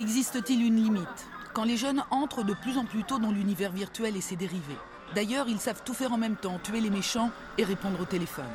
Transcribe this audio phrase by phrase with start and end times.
[0.00, 4.16] Existe-t-il une limite Quand les jeunes entrent de plus en plus tôt dans l'univers virtuel
[4.16, 4.78] et ses dérivés?
[5.14, 8.46] D'ailleurs, ils savent tout faire en même temps, tuer les méchants et répondre au téléphone.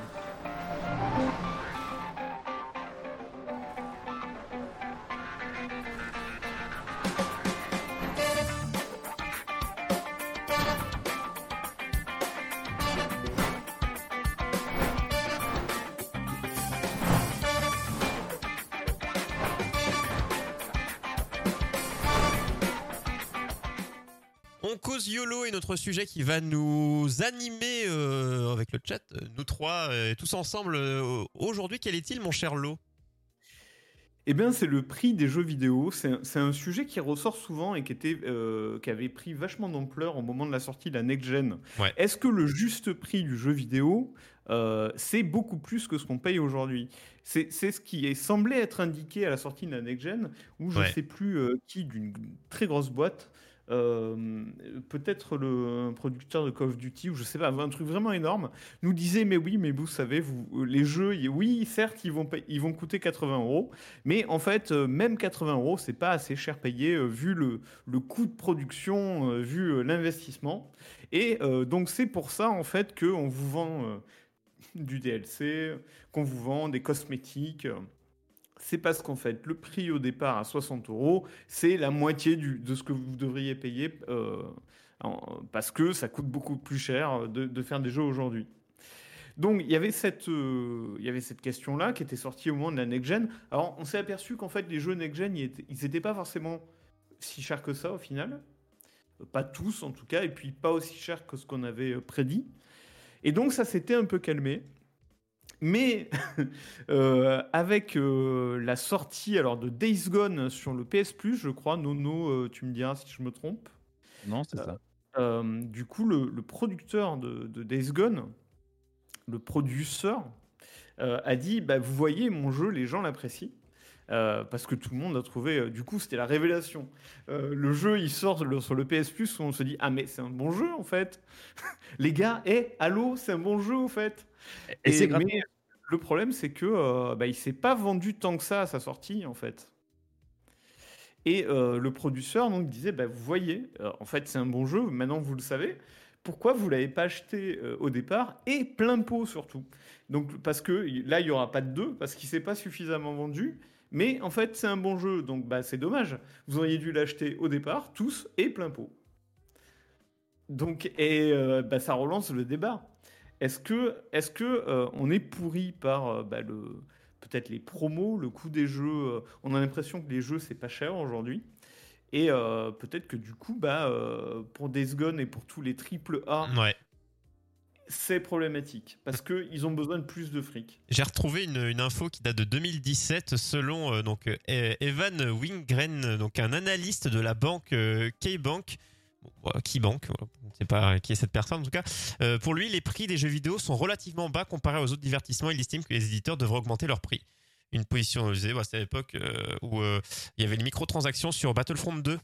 [25.68, 30.34] Notre sujet qui va nous animer euh, avec le chat, euh, nous trois, euh, tous
[30.36, 30.76] ensemble.
[30.76, 32.78] euh, Aujourd'hui, quel est-il, mon cher Lo?
[34.28, 35.92] Eh bien, c'est le prix des jeux vidéo.
[35.92, 40.18] C'est un, sujet qui ressort souvent et qui, était, euh, qui avait pris vachement d'ampleur
[40.18, 41.58] au moment de la sortie de la next-gen.
[41.80, 41.94] Ouais.
[41.98, 44.14] Est-ce que le juste prix du jeu vidéo,
[44.50, 46.90] euh, c'est beaucoup plus que ce qu'on paye aujourd'hui?
[47.24, 50.70] C'est c'est ce qui est semblé être indiqué à la sortie de la next-gen, où
[50.72, 50.92] je ne Ouais.
[50.92, 52.14] sais plus euh, qui, d'une
[52.50, 53.32] très grosse boîte,
[53.72, 54.46] euh,
[54.90, 58.50] peut-être le producteur de Call of Duty, ou je sais pas, un truc vraiment énorme,
[58.84, 62.62] nous disait mais oui, mais vous savez, vous, les jeux, oui, certes, ils vont, ils
[62.62, 63.72] vont coûter 80 euros,
[64.04, 67.62] mais en fait, euh, même 80 euros, c'est pas assez cher payé euh, vu le,
[67.88, 70.72] le coût de production, vu l'investissement.
[71.12, 74.02] Et donc c'est pour ça en fait que on vous vend
[74.76, 75.76] du DLC,
[76.12, 77.68] qu'on vous vend des cosmétiques.
[78.66, 82.74] C'est parce qu'en fait, le prix au départ à 60 euros, c'est la moitié de
[82.74, 84.42] ce que vous devriez payer euh,
[85.52, 88.48] parce que ça coûte beaucoup plus cher de, faire des jeux aujourd'hui.
[89.38, 92.56] Donc il y avait cette, euh, il y avait cette question-là qui était sortie au
[92.56, 93.30] moment de la next-gen.
[93.52, 96.60] Alors on s'est aperçu qu'en fait les jeux next-gen, ils étaient- ils n'étaient pas forcément
[97.20, 98.42] si chers que ça au final.
[99.32, 102.48] Pas tous en tout cas, et puis pas aussi chers que ce qu'on avait prédit.
[103.22, 104.64] Et donc ça s'était un peu calmé.
[105.66, 106.12] Mais
[106.92, 111.76] euh, avec euh, la sortie alors de Days Gone sur le PS Plus, je crois,
[111.76, 113.68] Nono, euh, tu me diras si je me trompe.
[114.28, 114.78] Non, c'est ça.
[115.44, 118.32] Du coup, le, le producteur de, de Days Gone,
[119.28, 120.24] le producteur,
[120.98, 123.50] a dit bah, Vous voyez, mon jeu, les gens l'apprécient.
[124.12, 126.88] Euh, parce que tout le monde a trouvé, euh, du coup, c'était la révélation.
[127.28, 129.90] Euh, le jeu, il sort le- sur le PS Plus, où on se dit Ah,
[129.90, 131.22] mais c'est un bon jeu en fait.
[132.00, 134.28] les gars, hé, allô, c'est un bon jeu en fait.
[134.84, 135.42] Et, c'est mais
[135.88, 139.26] le problème, c'est que euh, bah, s'est pas vendu tant que ça à sa sortie,
[139.26, 139.70] en fait.
[141.26, 144.66] Et euh, le producteur donc disait, bah, vous voyez, euh, en fait c'est un bon
[144.66, 145.78] jeu, maintenant vous le savez.
[146.24, 149.66] Pourquoi vous l'avez pas acheté euh, au départ et plein pot surtout?
[150.10, 150.72] Donc parce que
[151.08, 153.60] là il y aura pas de deux parce qu'il s'est pas suffisamment vendu.
[153.92, 156.18] Mais en fait c'est un bon jeu, donc bah, c'est dommage.
[156.48, 158.92] Vous auriez dû l'acheter au départ tous et plein pot.
[160.50, 162.88] Donc et bah, ça relance le débat.
[163.42, 166.84] Est-ce que, est-ce que euh, on est pourri par euh, bah, le,
[167.20, 170.56] peut-être les promos, le coût des jeux euh, On a l'impression que les jeux c'est
[170.56, 171.44] pas cher aujourd'hui.
[172.14, 173.92] Et peut-être que du coup, bah,
[174.54, 176.74] pour Days Gone et pour tous les triple A, Ouais.
[177.90, 180.80] c'est problématique parce que ils ont besoin de plus de fric.
[180.88, 186.16] J'ai retrouvé une, une info qui date de 2017 selon euh, donc euh, Evan Wingren,
[186.16, 188.78] donc un analyste de la banque euh, K-Bank.
[189.64, 191.84] Keybank, voilà, on ne sait pas qui est cette personne en tout cas.
[192.22, 195.52] Euh, pour lui, les prix des jeux vidéo sont relativement bas comparés aux autres divertissements.
[195.52, 197.22] Il estime que les éditeurs devraient augmenter leur prix.
[197.72, 200.00] Une position osée, bah, c'était à l'époque euh, où euh,
[200.38, 202.18] il y avait les microtransactions sur Battlefront 2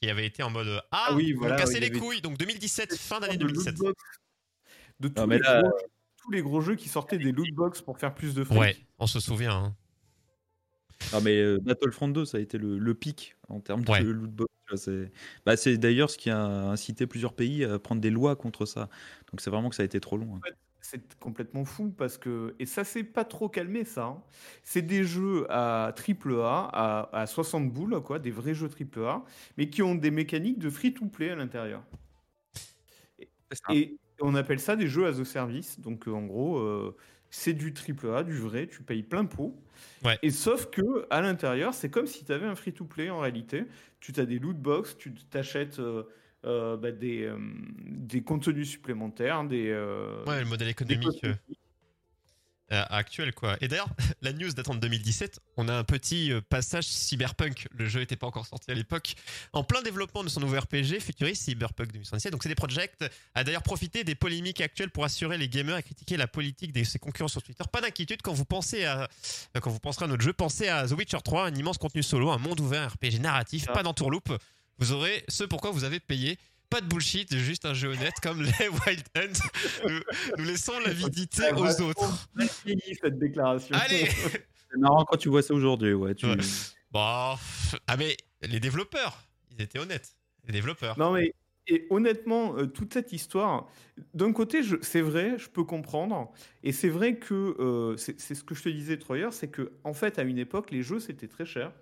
[0.00, 2.20] qui avait été en mode euh, Ah, Ah oui, voilà, il y les avait- couilles.
[2.20, 3.74] Donc 2017, fin d'année de 2017.
[3.78, 4.02] lootbox,
[5.00, 5.72] de tous, Non, mais les là- gros,
[6.22, 8.58] tous les gros jeux qui sortaient des lootbox pour faire plus de fric.
[8.58, 9.52] Ouais, on se souvient.
[9.56, 9.76] hein.
[11.12, 14.00] Non, mais euh, Battlefront 2, ça a été le, le pic en termes de Ouais.
[14.02, 14.32] lootbox.
[14.36, 15.12] tu vois, C'est
[15.44, 18.88] bah, c'est d'ailleurs ce qui a incité plusieurs pays à prendre des lois contre ça.
[19.30, 20.36] Donc c'est vraiment que ça a été trop long.
[20.36, 20.40] hein.
[20.80, 24.04] C'est complètement fou parce que et ça s'est pas trop calmé ça.
[24.04, 24.22] hein.
[24.62, 29.00] C'est des jeux à triple A, à, à 60 boules quoi, des vrais jeux triple
[29.04, 29.24] A,
[29.56, 31.84] mais qui ont des mécaniques de free to play à l'intérieur.
[33.68, 35.80] Et on appelle ça des jeux as a service.
[35.80, 36.96] Donc euh, en gros, euh,
[37.34, 39.60] c'est du triple A, du vrai, tu payes plein pot.
[40.04, 40.16] Ouais.
[40.22, 43.18] Et sauf que à l'intérieur, c'est comme si tu avais un free to play en
[43.18, 43.64] réalité.
[43.98, 46.04] Tu as des loot box, tu t'achètes euh,
[46.44, 47.36] euh, bah, des, euh,
[47.86, 49.72] des contenus supplémentaires, des
[50.26, 51.26] Ouais, le modèle économique.
[52.70, 53.56] Actuel quoi.
[53.60, 53.88] Et d'ailleurs,
[54.22, 57.68] la news datant de 2017, on a un petit euh, passage cyberpunk.
[57.72, 59.14] Le jeu n'était pas encore sorti à l'époque.
[59.52, 62.32] En plein développement de son nouveau RPG futuriste Cyberpunk 2077.
[62.32, 66.16] Donc CD Projekt a d'ailleurs profité des polémiques actuelles pour assurer les gamers et critiquer
[66.16, 67.64] la politique de ses concurrents sur Twitter.
[67.70, 70.86] Pas d'inquiétude quand vous pensez à euh, quand vous penserez à notre jeu, pensez à
[70.86, 73.72] The Witcher 3, un immense contenu solo, un monde ouvert, un RPG narratif, Ah.
[73.72, 74.32] pas d'entourloupe.
[74.78, 76.38] Vous aurez ce pourquoi vous avez payé.
[76.70, 79.88] Pas de bullshit, juste un jeu honnête comme les Wild Hunt.
[79.88, 80.00] Nous,
[80.38, 82.28] nous laissons l'avidité aux autres.
[83.00, 83.76] cette déclaration.
[83.76, 84.08] Allez
[84.70, 85.92] C'est marrant quand tu vois ça aujourd'hui.
[85.92, 86.26] Ouais, tu...
[86.26, 86.36] Ouais.
[86.90, 89.22] Bon, pff, ah mais les développeurs,
[89.52, 90.16] ils étaient honnêtes.
[90.46, 90.98] Les développeurs.
[90.98, 91.32] Non, mais
[91.66, 93.68] et honnêtement, euh, toute cette histoire,
[94.12, 96.30] d'un côté, c'est vrai, je peux comprendre.
[96.62, 99.94] Et c'est vrai que euh, c'est ce que je te disais l'heure, c'est que en
[99.94, 101.72] fait, à une époque, les jeux c'était très cher.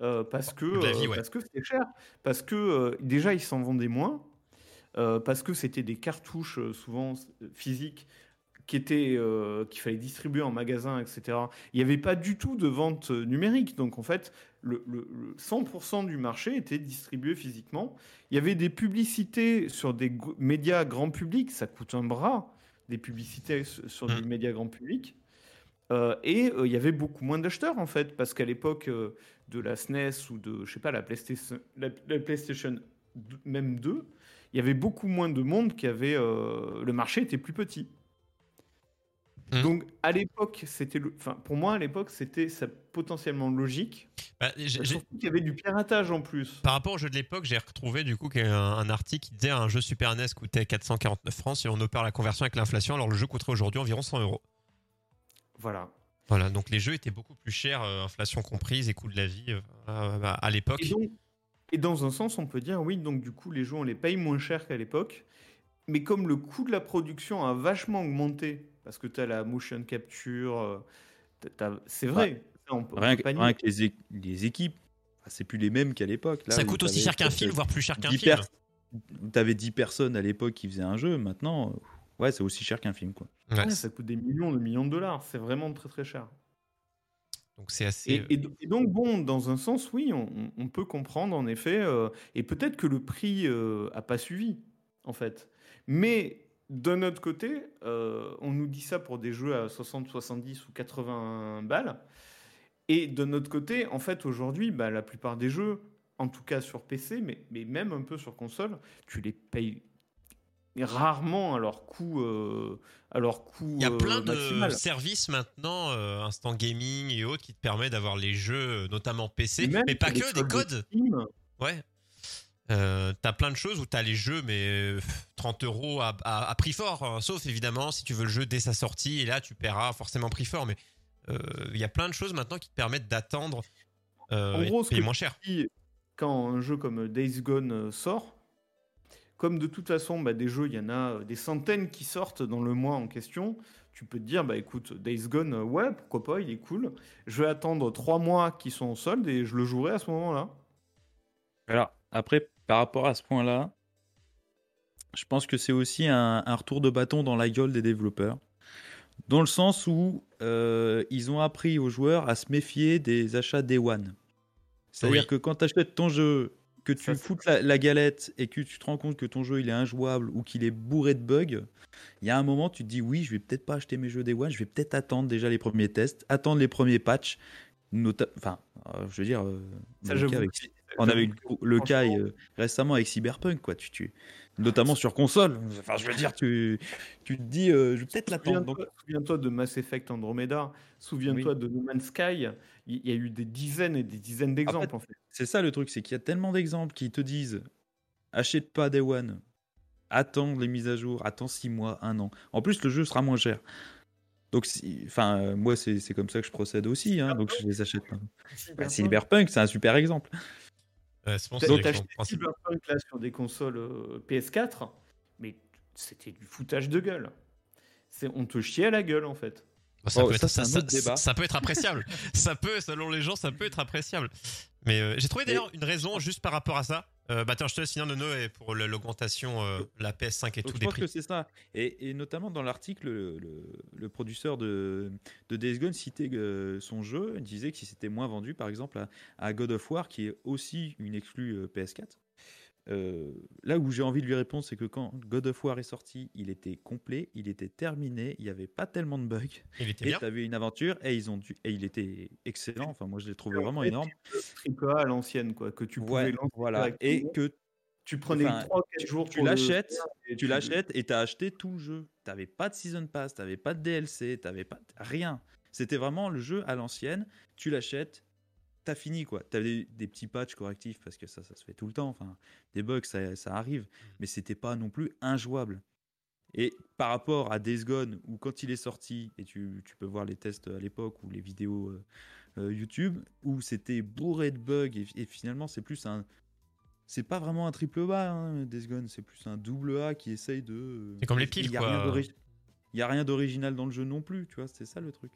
[0.00, 1.16] Euh, parce que vie, euh, ouais.
[1.16, 1.82] parce que c'était cher.
[2.22, 4.22] Parce que euh, déjà, ils s'en vendaient moins.
[4.94, 7.14] parce que c'était des cartouches souvent
[7.54, 8.06] physiques
[8.66, 9.16] qui étaient
[9.70, 11.38] qu'il fallait distribuer en magasin, etc.
[11.72, 13.76] Il n'y avait pas du tout de vente numérique.
[13.76, 17.94] Donc en fait, le, le- le 100% du marché était distribué physiquement.
[18.30, 22.52] Il y avait des publicités sur des médias grand public, ça coûte un bras,
[22.88, 24.20] des publicités sur Mm.
[24.20, 25.14] du média grand public.
[25.90, 29.16] Euh, et euh, il y avait beaucoup moins d'acheteurs en fait, parce qu'à l'époque euh,
[29.48, 32.72] de la SNES ou de, je sais pas, la PlayStation, la, la PlayStation
[33.14, 34.06] d- même 2,
[34.52, 36.14] il y avait beaucoup moins de monde qui avait.
[36.14, 37.88] euh, le marché était plus petit.
[39.52, 39.62] Mm.
[39.62, 44.10] Donc à l'époque, c'était, enfin pour moi à l'époque c'était ça potentiellement logique.
[44.38, 46.60] Bah, j'ai- Surtout qu'il y avait du piratage en plus.
[46.62, 49.50] Par rapport au jeu de l'époque, j'ai retrouvé du coup un, un article qui disait
[49.50, 51.56] un jeu Super NES coûtait 449 francs.
[51.56, 54.42] Si on opère la conversion avec l'inflation, alors le jeu coûterait aujourd'hui environ 100 euros.
[55.58, 55.88] Voilà.
[56.28, 59.26] Voilà, donc les jeux étaient beaucoup plus chers, euh, inflation comprise et coût de la
[59.26, 60.84] vie euh, euh, bah, à l'époque.
[61.72, 63.94] Et, dans un sens, on peut dire, oui, donc du coup, les jeux, on les
[63.94, 65.24] paye moins cher qu'à l'époque.
[65.86, 69.44] Mais comme le coût de la production a vachement augmenté, parce que tu as la
[69.44, 70.84] motion capture,
[71.86, 72.42] c'est vrai.
[72.70, 73.54] on peut- on Rien, peut que- rien
[74.10, 74.74] les, équipes,
[75.20, 76.46] enfin, c'est plus les mêmes qu'à l'époque.
[76.46, 78.36] Là Ça coûte aussi cher qu'un film, voire plus cher qu'un 10 film.
[79.32, 81.78] T'avais 10 personnes à l'époque qui faisaient un jeu, maintenant, euh,
[82.18, 83.12] ouais, c'est aussi cher qu'un film.
[83.14, 83.28] Quoi.
[83.50, 85.22] Ouais, Ouais, ça coûte des millions de millions de dollars.
[85.22, 86.28] C'est vraiment très très cher.
[87.56, 88.26] donc c'est assez.
[88.30, 91.78] Et, et donc, bon, dans un sens, oui, on, on- on peut comprendre, en effet,
[91.80, 94.58] euh, et peut-être que le prix euh, a pas suivi,
[95.04, 95.50] en fait.
[95.86, 100.66] Mais d'un autre côté, euh, on nous dit ça pour des jeux à 60, 70
[100.68, 102.00] ou 80 balles.
[102.88, 105.80] Et d'un autre côté, en fait, aujourd'hui, bah, la plupart des jeux,
[106.18, 109.82] en tout cas sur PC, mais, mais même un peu sur console, tu les payes
[110.84, 112.80] rarement à leur coût, euh,
[113.10, 117.24] à leur coût Il y a euh, plein de services maintenant, euh, Instant Gaming et
[117.24, 120.42] autres, qui te permettent d'avoir les jeux, euh, notamment PC, Même mais pas que, des
[120.42, 120.84] de codes.
[121.60, 121.82] Ouais.
[122.70, 125.00] Euh, t'as plein de choses où t'as les jeux, mais euh,
[125.36, 128.44] 30 euros à, à- à prix fort, hein, sauf évidemment si tu veux le jeu
[128.44, 130.76] dès sa sortie, et là tu paieras forcément prix fort, mais
[131.30, 131.38] euh,
[131.72, 133.62] il y a plein de choses maintenant qui te permettent d'attendre
[134.32, 135.34] euh, En et gros, de ce payer que moins cher.
[135.46, 135.66] dis,
[136.16, 138.36] quand un jeu comme Days Gone euh, sort,
[139.38, 142.04] comme de toute façon, bah, des jeux, il y en a euh, des centaines qui
[142.04, 143.56] sortent dans le mois en question,
[143.94, 146.92] tu peux te dire, bah écoute, Days Gone, euh, ouais, pourquoi pas, il est cool.
[147.26, 150.10] Je vais attendre trois mois qui sont en solde et je le jouerai à ce
[150.10, 150.50] moment-là.
[151.68, 153.70] Alors, après, par rapport à ce point-là,
[155.16, 158.38] je pense que c'est aussi un, un retour de bâton dans la gueule des développeurs.
[159.28, 163.62] Dans le sens où euh, ils ont appris aux joueurs à se méfier des achats
[163.62, 164.14] Day One.
[164.92, 165.26] C'est-à-dire Oui.
[165.26, 166.56] que quand tu achètes ton jeu,
[166.88, 169.44] que tu Ça, foutes la, la galette et que tu te rends compte que ton
[169.44, 171.66] jeu il est injouable ou qu'il est bourré de bugs,
[172.22, 174.08] il y a un moment tu te dis oui, je vais peut-être pas acheter mes
[174.08, 177.38] jeux Day One, je vais peut-être attendre déjà les premiers tests, attendre les premiers patchs.
[178.36, 178.58] Enfin,
[178.94, 179.62] euh, je veux dire, euh,
[180.02, 180.50] Ça, avec-
[180.98, 181.32] on avait le,
[181.62, 183.74] le cas euh, récemment avec Cyberpunk, quoi.
[183.74, 184.12] Tu, tu,
[184.58, 185.58] notamment sur console.
[185.78, 186.78] Enfin, je veux dire, tu,
[187.24, 188.62] tu te dis, euh, je vais peut-être l'attendre.
[188.64, 192.48] Donc, Souviens-toi de Mass Effect Andromeda, souviens-toi de No Man's Sky,
[192.86, 195.12] il y a eu des dizaines et des dizaines d'exemples en fait.
[195.30, 197.62] c'est ça le truc, c'est qu'il y a tellement d'exemples qui te disent,
[198.32, 199.40] achète pas Day One,
[200.10, 202.30] attends les mises à jour, attends 6 mois, 1 an.
[202.52, 203.60] En plus, le jeu sera moins cher.
[204.50, 204.66] Donc,
[205.04, 207.20] enfin, euh, moi, c'est comme ça que je procède aussi.
[207.20, 208.02] hein, donc, je les achète.
[208.76, 210.30] Bah, Cyberpunk, c'est un super exemple.
[211.28, 212.06] Ouais, acheté.
[212.24, 214.90] Cyberpunk là sur des consoles euh, PS4,
[215.38, 215.56] mais
[215.94, 217.30] c'était du foutage de gueule.
[218.10, 219.64] C'est on te chiait à la gueule en fait.
[220.04, 221.16] Bon, ça, Oh, peut ça, être, c'est un ça- autre ça- débat.
[221.16, 222.04] ça peut être appréciable.
[222.34, 224.30] ça peut, selon les gens, ça peut être appréciable.
[224.86, 227.06] Mais euh, j'ai trouvé d'ailleurs une raison juste par rapport à ça.
[227.30, 230.62] Euh, bah attends, je te laisse finir Nono et pour l'augmentation, euh, la PS5 et
[230.62, 231.02] Donc, tout je des pense prix.
[231.02, 231.46] que c'est ça.
[231.74, 233.62] Et, et notamment dans l'article, le, le,
[233.94, 235.12] le producteur de,
[235.50, 238.98] de Days Gone citait euh, son jeu, il disait que c'était moins vendu par exemple
[238.98, 242.06] à, à God of War, qui est aussi une exclue euh, PS4.
[242.90, 245.82] Euh, là où j'ai envie de lui répondre, c'est que quand God of War est
[245.82, 249.42] sorti, il était complet, il était terminé, il n'y avait pas tellement de bugs.
[249.78, 250.18] Il était Et bien.
[250.18, 252.88] tu avais une aventure et ils ont dû, et il était excellent.
[252.88, 254.08] Enfin, moi je l'ai trouvé En vraiment fait, énorme.
[254.56, 256.90] Triple A à l'ancienne quoi, que tu pouvais Ouais, lancer voilà.
[257.00, 257.52] Et que
[258.06, 259.94] tu prenais enfin, 3 4 tu- jours tu le l'achètes,
[260.38, 262.08] tu l'achètes et tu as acheté tout le jeu.
[262.24, 265.42] Tu n'avais pas de Season Pass, tu n'avais pas de DLC, tu n'avais pas rien.
[265.72, 267.26] C'était vraiment le jeu à l'ancienne.
[267.54, 268.24] Tu l'achètes,
[268.88, 269.24] tu as fini.
[269.24, 269.42] quoi.
[269.50, 272.08] Tu avais des, petits patchs correctifs parce que ça, ça se fait tout le temps.
[272.08, 272.36] Enfin,
[272.74, 273.86] des bugs, ça, ça arrive.
[274.20, 275.80] Mais c'était pas non plus injouable.
[276.54, 280.06] Et par rapport à Days Gone, où quand il est sorti, et tu, tu peux
[280.06, 282.04] voir les tests à l'époque ou les vidéos euh,
[282.58, 286.24] euh, YouTube où c'était bourré de bugs et, et finalement c'est plus un
[287.06, 290.32] c'est pas vraiment un triple A hein, Days Gone, c'est plus un double A qui
[290.32, 292.12] essaye de C'est comme les piles, il y a quoi.
[292.12, 292.22] rien
[292.94, 295.12] il y a rien d'original dans le jeu non plus tu vois c'est ça le
[295.12, 295.30] truc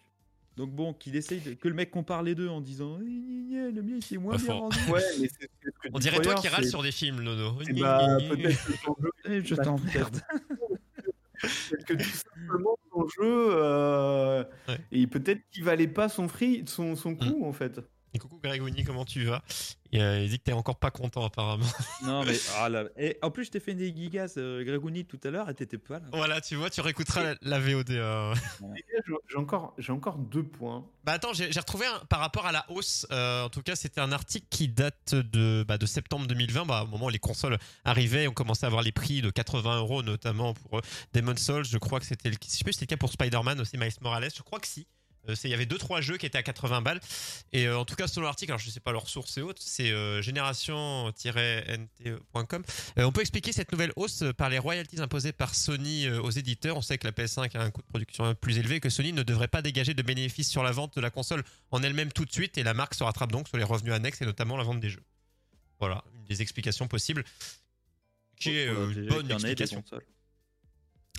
[0.57, 3.83] donc bon qu'il essaye de- que le mec compare les deux en disant Eh, le
[3.83, 6.35] mien il est moins bien rendu Ouais, mais c'est c'est ce que On dirait toi
[6.35, 7.59] qui râles c'est- sur des films, Nono.
[7.65, 10.21] c'est bah, peut-être que ton jeu Eh, je Bah, t'emmerde
[11.43, 14.79] Peut-être que tout simplement ton jeu, euh, Ouais.
[14.93, 17.81] et peut-être qu'il valait pas son free, son, son coût en fait.
[18.15, 19.43] Et coucou Grégouni, comment tu vas?
[19.95, 21.65] Euh, Il dit que t'es encore pas content apparemment.
[22.05, 25.21] non mais ah là et en plus je t'ai fait des gigas euh, Grégouni tout
[25.25, 27.91] à l'heure et t'étais pas là voilà, tu vois, tu réécouteras la, la VOD.
[27.91, 28.35] euh.
[29.31, 30.87] J'ai encore, j'ai encore deux points.
[31.05, 33.07] Bah attends, j'ai retrouvé un, par rapport à la hausse.
[33.11, 36.83] euh, en tout cas, c'était un article qui date de, bah, de septembre 2020, bah,
[36.85, 40.03] au moment où les consoles arrivaient, on commençait à avoir les prix de 80 euros,
[40.03, 40.83] notamment pour euh,
[41.15, 41.65] Demon's Souls.
[41.65, 43.77] Je crois que c'était le, je sais plus si c'était le cas pour Spider-Man aussi,
[43.79, 44.29] Miles Morales.
[44.35, 44.87] Je crois que si.
[45.29, 47.01] Euh, Il y avait deux trois jeux qui étaient à 80 balles
[47.53, 49.63] et euh, en tout cas selon l'article, alors je sais pas leur source et autres,
[49.65, 52.63] c'est euh, génération-nt.com.
[52.97, 56.77] On peut expliquer cette nouvelle hausse par les royalties imposées par Sony aux éditeurs.
[56.77, 59.23] On sait que la PS5 a un coût de production plus élevé, que Sony ne
[59.23, 62.33] devrait pas dégager de bénéfices sur la vente de la console en elle-même tout de
[62.33, 64.81] suite, et la marque se rattrape donc sur les revenus annexes et notamment la vente
[64.81, 65.03] des jeux.
[65.79, 67.25] Voilà, une des explications possibles,
[68.39, 69.83] qui est euh, Déjà une bonne des explication.
[69.83, 70.05] consoles.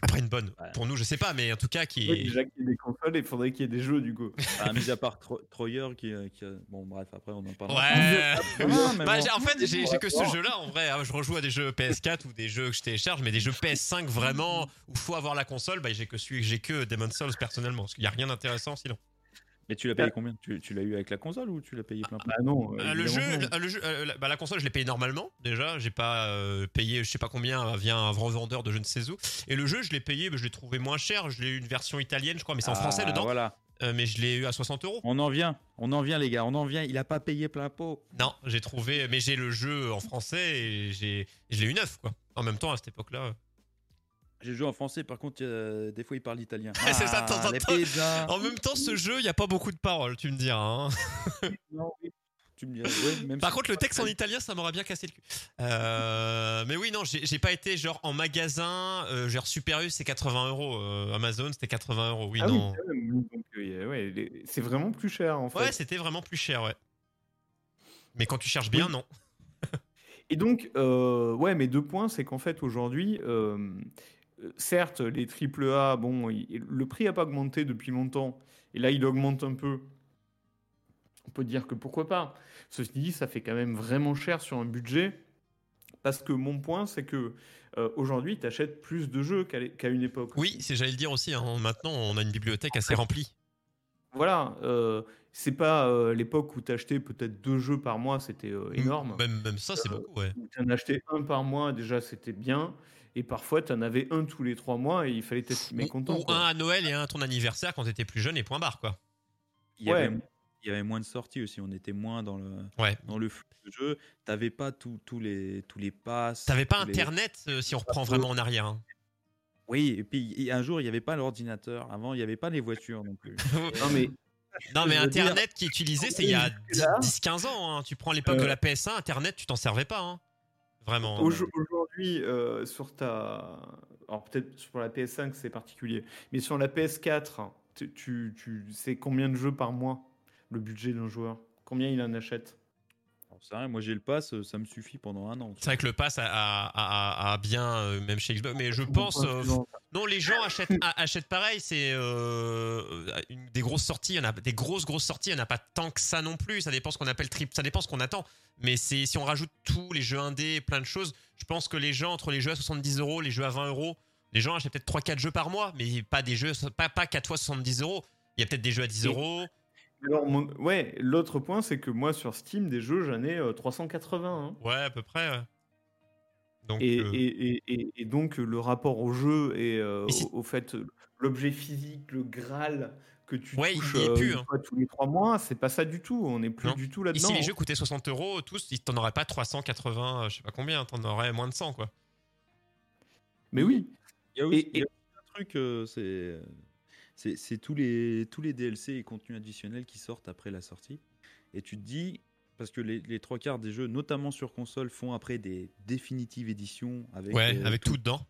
[0.02, 0.68] Après une bonne, Ouais.
[0.74, 2.72] pour nous je sais pas, mais en tout cas qui Oui, déjà qu'il y ait
[2.72, 4.32] des consoles, il faudrait qu'il y ait des jeux du coup.
[4.60, 7.54] Ah, mis à part Tro- Troyer qui, euh, qui a- bon bref après on en
[7.54, 8.36] parlera Ouais.
[8.60, 10.58] Ah, mais Bah, en fait, j'ai que ce jeu-là.
[10.58, 13.22] En vrai, hein, je rejoue à des jeux PS4 ou des jeux que je télécharge,
[13.22, 15.80] mais des jeux PS5 vraiment où faut avoir la console.
[15.80, 18.76] Bah, j'ai que celui, j'ai que Demon's Souls personnellement, parce qu'il y a rien d'intéressant
[18.76, 18.98] sinon.
[19.70, 20.36] Mais tu l'as payé combien?
[20.42, 22.74] Tu, tu l'as eu avec la console ou tu l'as payé plein prix Bah non.
[22.80, 23.60] Euh, le jeu, évidemment, non.
[23.60, 25.80] le, jeu, euh, la, bah, la console, je l'ai payé normalement déjà.
[25.80, 29.10] J'ai pas euh, payé, je sais pas combien, via un revendeur de je ne sais
[29.10, 29.18] où.
[29.48, 31.30] Et le jeu, je l'ai payé, bah, je l'ai trouvé moins cher.
[31.30, 33.24] Je l'ai eu une version italienne, je crois, mais c'est en français Ah, dedans.
[33.24, 35.02] voilà Euh, mais je l'ai eu à 60 euros.
[35.04, 37.50] on en vient on en vient les gars on en vient il a pas payé
[37.50, 41.68] plein pot Non, j'ai trouvé, mais j'ai le jeu en français et j'ai, je l'ai
[41.72, 42.14] eu neuf quoi.
[42.36, 43.34] En même temps, à cette époque-là.
[44.44, 47.28] J'ai joué en français par contre euh, des fois il parle italien C'est ça, de
[47.28, 48.40] temps en temps.
[48.40, 50.58] même temps, ce jeu, il y a pas beaucoup de paroles, tu me diras.
[50.60, 50.90] hein.
[52.56, 54.84] tu me diras ouais, même Par si- contre, le texte en italien, ça m'aurait bien
[54.84, 55.22] cassé le cul.
[55.60, 59.06] Euh, mais oui, non, j'ai pas été genre en magasin.
[59.10, 60.78] Euh, genre Super U, c'est 80 euros.
[60.78, 62.30] Euh, Amazon, c'était 80 euros.
[62.32, 62.74] Oui, Ah non.
[63.58, 64.14] ouais,
[64.46, 65.60] c'est vraiment plus cher en fait.
[65.60, 66.76] ouais, c'était vraiment plus cher, ouais.
[68.16, 68.92] Mais quand tu cherches bien, Oui.
[68.92, 69.04] non.
[70.30, 73.58] Et donc, euh, ouais, mes deux points, c'est qu'en fait, aujourd'hui, euh,
[74.58, 78.40] certes, les AAA, bon, il- le prix n'a pas augmenté depuis longtemps,
[78.74, 79.80] et là, il augmente un peu.
[81.28, 82.36] On peut dire que pourquoi pas.
[82.70, 85.18] Ceci dit, ça fait quand même vraiment cher sur un budget,
[86.02, 87.34] parce que mon point, c'est que
[87.78, 90.32] euh, aujourd'hui, tu achètes plus de jeux qu'à une époque.
[90.38, 91.34] Oui, c'est j'allais le dire aussi.
[91.34, 91.44] hein.
[91.60, 93.34] Maintenant, on a une bibliothèque assez remplie.
[94.16, 98.52] Voilà, euh, c'est pas euh, l'époque où tu achetais peut-être deux jeux par mois, c'était
[98.52, 99.16] euh, énorme.
[99.18, 100.32] Même, même ça, c'est beaucoup, ouais.
[100.52, 102.76] Tu en achetais un par mois, déjà c'était bien.
[103.16, 105.88] Et parfois, tu en avais un tous les trois mois et il fallait t'estimer Ou,
[105.88, 106.18] content.
[106.20, 106.36] ou quoi.
[106.36, 108.80] un à Noël et un à ton anniversaire quand t'étais plus jeune et point barre,
[108.80, 109.00] quoi.
[109.80, 110.18] il y, avait, Ouais.
[110.64, 112.98] il y avait moins de sorties aussi on était moins dans le Ouais.
[113.06, 116.86] dans le flux de jeu t'avais pas tous tous les tous les passes T'avais pas
[116.86, 118.66] les- Internet euh, si on reprend vraiment en arrière.
[118.66, 118.82] hein.
[119.68, 122.36] oui et puis et un jour il y avait pas l'ordinateur avant il y avait
[122.38, 123.36] pas les voitures non plus
[123.82, 124.10] Non, mais
[124.76, 127.78] Non, mais dire, Internet qui est utilisé, c'est il y a jusque-là, 10-15 ans.
[127.80, 127.84] hein.
[127.84, 130.00] Tu prends l'époque de la PS1, Internet, tu t'en servais pas.
[130.02, 130.20] hein.
[130.86, 131.22] Vraiment.
[131.24, 133.60] aujo- aujourd'hui, euh, sur ta.
[134.08, 136.04] Alors, peut-être sur la PS5, c'est particulier.
[136.32, 140.02] Mais sur la PS4, tu, tu, tu sais combien de jeux par mois
[140.52, 141.40] le budget d'un joueur?
[141.66, 142.58] Combien il en achète?
[143.52, 145.94] Rien, moi j'ai le pass ça me suffit pendant un an C'est vrai que le
[145.94, 149.20] pass a, a- a- a bien, euh, même chez Xbox, mais je pense.
[149.24, 149.44] Euh,
[149.94, 151.60] non, les gens achètent, a- achètent pareil.
[151.60, 152.82] C'est euh,
[153.30, 154.14] une- des grosses sorties.
[154.14, 155.30] Il y en a des grosses, grosses sorties.
[155.30, 156.62] Il n'y en a pas tant que ça non plus.
[156.62, 157.54] Ça dépend ce qu'on appelle trip.
[157.54, 158.26] Ça dépend ce qu'on attend.
[158.60, 161.78] Mais c'est si on rajoute tous les jeux indés, plein de choses, je pense que
[161.78, 163.98] les gens, entre les jeux à 70 euros, les jeux à 20 euros,
[164.32, 167.28] les gens achètent peut-être 3-4 jeux par mois, mais pas des jeux, pas, pas 4
[167.28, 168.04] fois 70 euros.
[168.38, 169.46] Il y a peut-être des jeux à 10 Et- euros.
[170.06, 173.54] Alors, mon- ouais, l'autre point, c'est que moi, sur Steam, des jeux, j'en ai euh,
[173.54, 174.48] 380.
[174.48, 174.56] hein.
[174.66, 175.30] Ouais, à peu près.
[175.30, 175.42] ouais.
[176.68, 177.26] Donc, Et, euh, et-
[177.58, 180.88] et- et- et donc le rapport au jeu et euh, si- au, au fait euh,
[181.20, 184.46] l'objet physique, le Graal que tu Ouais, il touches y est plus, une hein.
[184.48, 186.22] fois tous les trois mois, c'est pas ça du tout.
[186.26, 186.76] On n'est plus Non.
[186.76, 187.28] du tout Et là-dedans.
[187.28, 190.52] si les jeux coûtaient 60 euros, tous, t'en aurais pas 380, euh, je sais pas
[190.52, 191.90] combien, t'en aurais moins de 100, quoi.
[193.52, 193.90] Mais oui.
[194.36, 196.40] Il y a aussi, Et- il y a aussi un truc, euh, c'est
[197.16, 201.00] c'est tous les tous les DLC et contenus additionnels qui sortent après la sortie.
[201.54, 202.20] Et tu te dis
[202.58, 206.50] parce que les, les trois quarts des jeux, notamment sur console, font après des définitives
[206.50, 208.26] éditions avec Ouais, euh, avec tout dedans.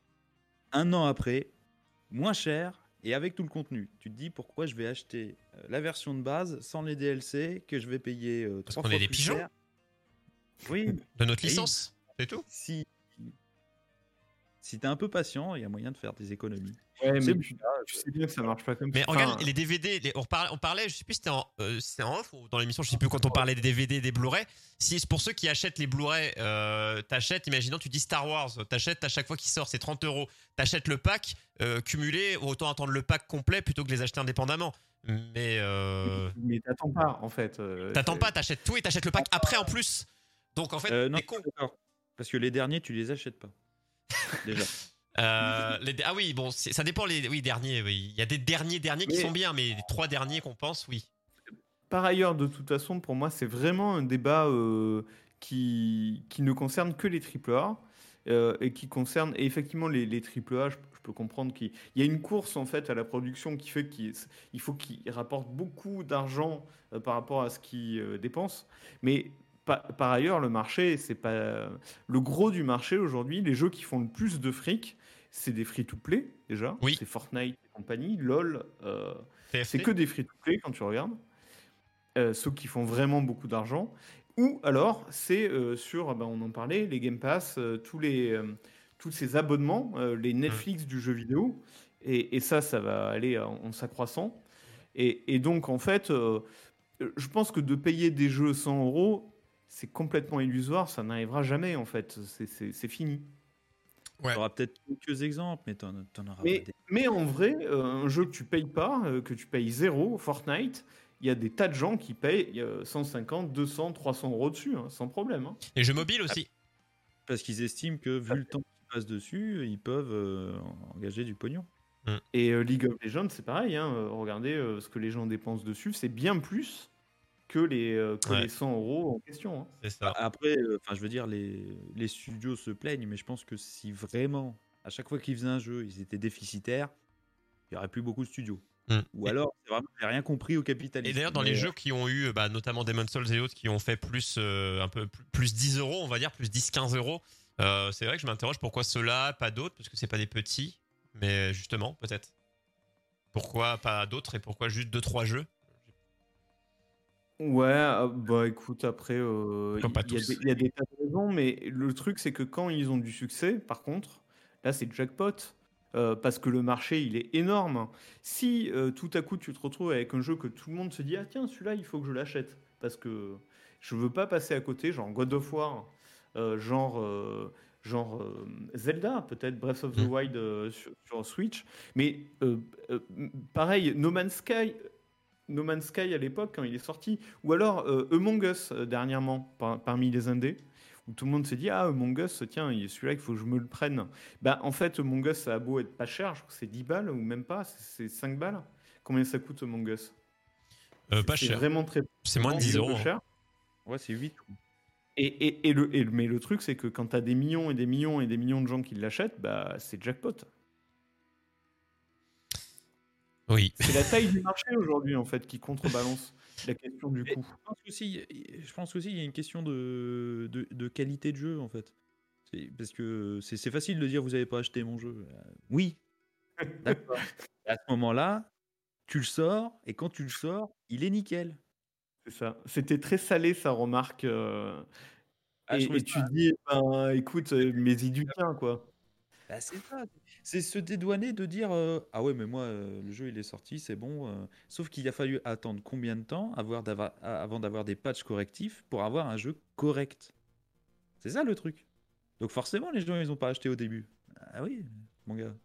[0.72, 1.50] un an après,
[2.12, 3.90] moins cher et avec tout le contenu.
[4.00, 7.64] Tu te dis pourquoi je vais acheter euh, la version de base sans les DLC
[7.68, 9.50] que je vais payer euh, Parce qu'on est des pigeons cher?
[10.70, 10.88] Oui,
[11.18, 12.44] De notre licence, c'est tout?
[12.48, 12.86] si
[14.66, 16.72] si t'es un peu patient, il y a moyen de faire des économies.
[17.04, 19.12] Ouais, mais tu, tu sais bien que ça marche pas comme Mais ça.
[19.12, 21.46] regarde Enfin, les DVD, les- on, parlait, on parlait, je sais plus si c'était en,
[21.60, 24.00] euh, c'était en off ou dans l'émission, je sais plus quand on parlait des DVD,
[24.00, 24.46] des Blu-ray.
[24.80, 28.52] Si c'est pour ceux qui achètent les Blu-ray, euh, t'achètes, imaginons tu dis Star Wars,
[28.70, 30.30] t'achètes à chaque fois qu'il sort, c'est 30 euros.
[30.56, 34.72] T'achètes le pack euh, cumulé, autant attendre le pack complet plutôt que les acheter indépendamment.
[35.04, 37.60] Mais euh, Mais t'attends pas, en fait.
[37.60, 40.06] euh, t'attends pas, t'achètes tout et t'achètes le pack après en plus.
[40.56, 41.36] Donc en fait, Euh, non, t'es con.
[42.16, 43.50] Parce que les derniers, tu les achètes pas.
[44.46, 44.64] Déjà.
[45.20, 47.82] Euh, les- ah oui, bon, ça dépend les oui, derniers.
[47.84, 48.10] Oui.
[48.14, 50.56] Il y a des derniers derniers qui Mais- sont bien, mais les trois derniers qu'on
[50.56, 51.06] pense, oui.
[51.90, 55.04] Par ailleurs, de toute façon, pour moi, c'est vraiment un débat euh,
[55.40, 57.80] qui, qui ne concerne que les AAA
[58.30, 60.70] euh, et qui concerne et effectivement les, les AAA.
[60.70, 63.58] Je, je peux comprendre qu'il il y a une course en fait à la production
[63.58, 64.14] qui fait qu'il
[64.54, 68.66] il faut qu'ils rapportent beaucoup d'argent euh, par rapport à ce qu'ils euh, dépensent.
[69.04, 69.30] Mais
[69.66, 71.70] par ailleurs, le marché, c'est pas
[72.08, 73.42] le gros du marché aujourd'hui.
[73.42, 74.98] Les jeux qui font le plus de fric,
[75.32, 76.78] c'est des free-to-play déjà.
[76.82, 76.96] Oui.
[77.00, 78.66] C'est Fortnite et compagnie, LOL.
[78.84, 79.14] euh,
[79.64, 81.14] c'est que des free-to-play quand tu regardes.
[82.18, 83.94] Euh, ceux qui font vraiment beaucoup d'argent.
[84.38, 88.40] Ou alors, c'est euh, sur, ben, on en parlait, les Game Pass, tous, les,
[88.98, 91.62] tous ces abonnements, les Netflix du jeu vidéo.
[92.02, 94.44] Et, et ça, ça va aller en, en s'accroissant.
[94.94, 99.33] Et, et donc, en fait, je pense que de payer des jeux 100 euros,
[99.76, 100.88] c'est complètement illusoire.
[100.90, 102.20] Ça n'arrivera jamais, en fait.
[102.26, 103.22] C'est- fini.
[104.24, 104.34] Ouais.
[104.34, 106.74] Tu auras peut-être quelques exemples, mais t'en t'en auras Mais, pas des.
[106.92, 110.18] mais en vrai, euh, un jeu que tu payes pas, euh, que tu payes zéro,
[110.18, 110.86] Fortnite,
[111.20, 114.76] il y a des tas de gens qui payent euh, 150, 200, 300 euros dessus,
[114.78, 115.48] hein, sans problème.
[115.48, 115.58] hein.
[115.76, 116.48] Les jeux mobiles aussi.
[117.26, 120.54] Parce qu'ils estiment que vu le temps qu'ils passent dessus, ils peuvent euh,
[120.96, 121.66] engager du pognon.
[122.34, 123.76] Et euh, League of Legends, c'est pareil.
[123.78, 126.92] hein, regardez euh, ce que les gens dépensent dessus, c'est bien plus
[127.54, 128.42] que les, euh, que Ouais.
[128.42, 129.62] les 100 euros en question.
[129.62, 129.68] hein.
[129.84, 130.12] C'est ça.
[130.14, 133.58] Après, euh, enfin, je veux dire, les, les studios se plaignent, mais je pense que
[133.58, 136.90] si vraiment, à chaque fois qu'ils faisaient un jeu, ils étaient déficitaires,
[137.72, 138.62] il y aurait plus beaucoup de studios.
[138.90, 139.00] Mm.
[139.14, 141.12] Ou alors, c'est vraiment, j'ai rien compris au capitalisme.
[141.12, 143.40] Et d'ailleurs, dans Mais, les euh, jeux qui ont eu, bah, notamment Demon's Souls et
[143.40, 146.32] autres, qui ont fait plus, euh, un peu plus, plus 10 euros, on va dire,
[146.32, 147.22] plus 10-15 euros,
[147.62, 150.28] euh, c'est vrai que je m'interroge pourquoi ceux-là, pas d'autres, parce que c'est pas des
[150.28, 150.80] petits,
[151.14, 152.34] mais justement, peut-être.
[153.34, 155.46] Pourquoi pas d'autres et pourquoi juste 2-3 jeux?
[157.52, 160.56] Ouais, ah, bah écoute, après, euh, pas il y, a tous des- il y a
[160.56, 163.82] des tas de raisons, mais le truc, c'est que quand ils ont du succès, par
[163.82, 164.22] contre,
[164.64, 165.32] là, c'est jackpot.
[165.96, 167.88] euh, parce que le marché, il est énorme.
[168.24, 170.92] Si euh, tout à coup, tu te retrouves avec un jeu que tout le monde
[170.92, 172.58] se dit, ah tiens, celui-là, il faut que je l'achète.
[172.80, 173.38] Parce que
[173.80, 175.88] je veux pas passer à côté, genre God of War,
[176.36, 177.54] euh, genre, euh,
[177.84, 180.08] genre euh, Zelda, peut-être Breath of the Mm.
[180.08, 181.64] Wild euh, sur, sur Switch.
[181.96, 182.58] Mais euh,
[182.90, 183.00] euh,
[183.54, 184.74] pareil, No Man's Sky,
[185.54, 188.86] No Man's Sky à l'époque quand il est sorti, ou alors euh, Among Us euh,
[188.86, 190.58] dernièrement par- parmi les indés,
[191.08, 193.20] où tout le monde s'est dit ah Among Us tiens il y a celui-là il
[193.20, 194.08] faut que je me le prenne.
[194.42, 196.68] Bah en fait Among Us ça a beau être pas cher, je crois que c'est
[196.68, 198.62] 10 balles ou même pas, c'est c'est 5 balles.
[199.04, 200.14] Combien ça coûte Among Us?
[201.12, 201.58] Euh, Pas cher.
[201.58, 202.98] vraiment très C'est moins de 10 vraiment euros.
[203.00, 203.04] hein.
[203.04, 203.22] cher.
[203.86, 204.34] Ouais, c'est 8.
[205.18, 207.70] Et, et, et le, et mais le truc c'est que quand tu as des millions
[207.70, 210.34] et des millions et des millions de gens qui l'achètent, bah c'est jackpot.
[213.54, 213.74] Oui.
[213.80, 216.34] C'est la taille du marché aujourd'hui en fait qui contrebalance
[216.68, 217.46] la question du coût.
[217.46, 221.32] Je pense aussi, je pense aussi, il y a une question de, de, de qualité
[221.32, 221.94] de jeu en fait.
[222.78, 225.26] Parce que c'est facile de dire vous avez pas acheté mon jeu.
[225.30, 225.98] Euh, Oui.
[226.84, 227.18] D'accord.
[227.66, 228.52] À ce moment-là,
[229.08, 231.58] tu le sors et quand tu le sors, il est nickel.
[232.26, 232.58] C'est ça.
[232.66, 234.24] C'était très salé sa remarque.
[234.24, 234.82] euh,
[235.68, 238.86] Ah, et, tu dis, ben, écoute, euh, du tien, quoi.
[239.50, 240.04] Bah, c'est ça.
[240.44, 243.44] C'est se dédouaner de dire euh, ah ouais mais moi euh, le jeu il est
[243.44, 244.28] sorti c'est bon.
[244.28, 244.46] euh.
[244.68, 246.84] Sauf qu'il a fallu attendre combien de temps avoir
[247.22, 250.34] avant d'avoir des patchs correctifs pour avoir un jeu correct?
[251.20, 251.88] C'est ça le truc.
[252.42, 254.06] Donc forcément les gens ils ont pas acheté au début.
[254.54, 254.86] Ah oui
[255.28, 255.56] mon gars.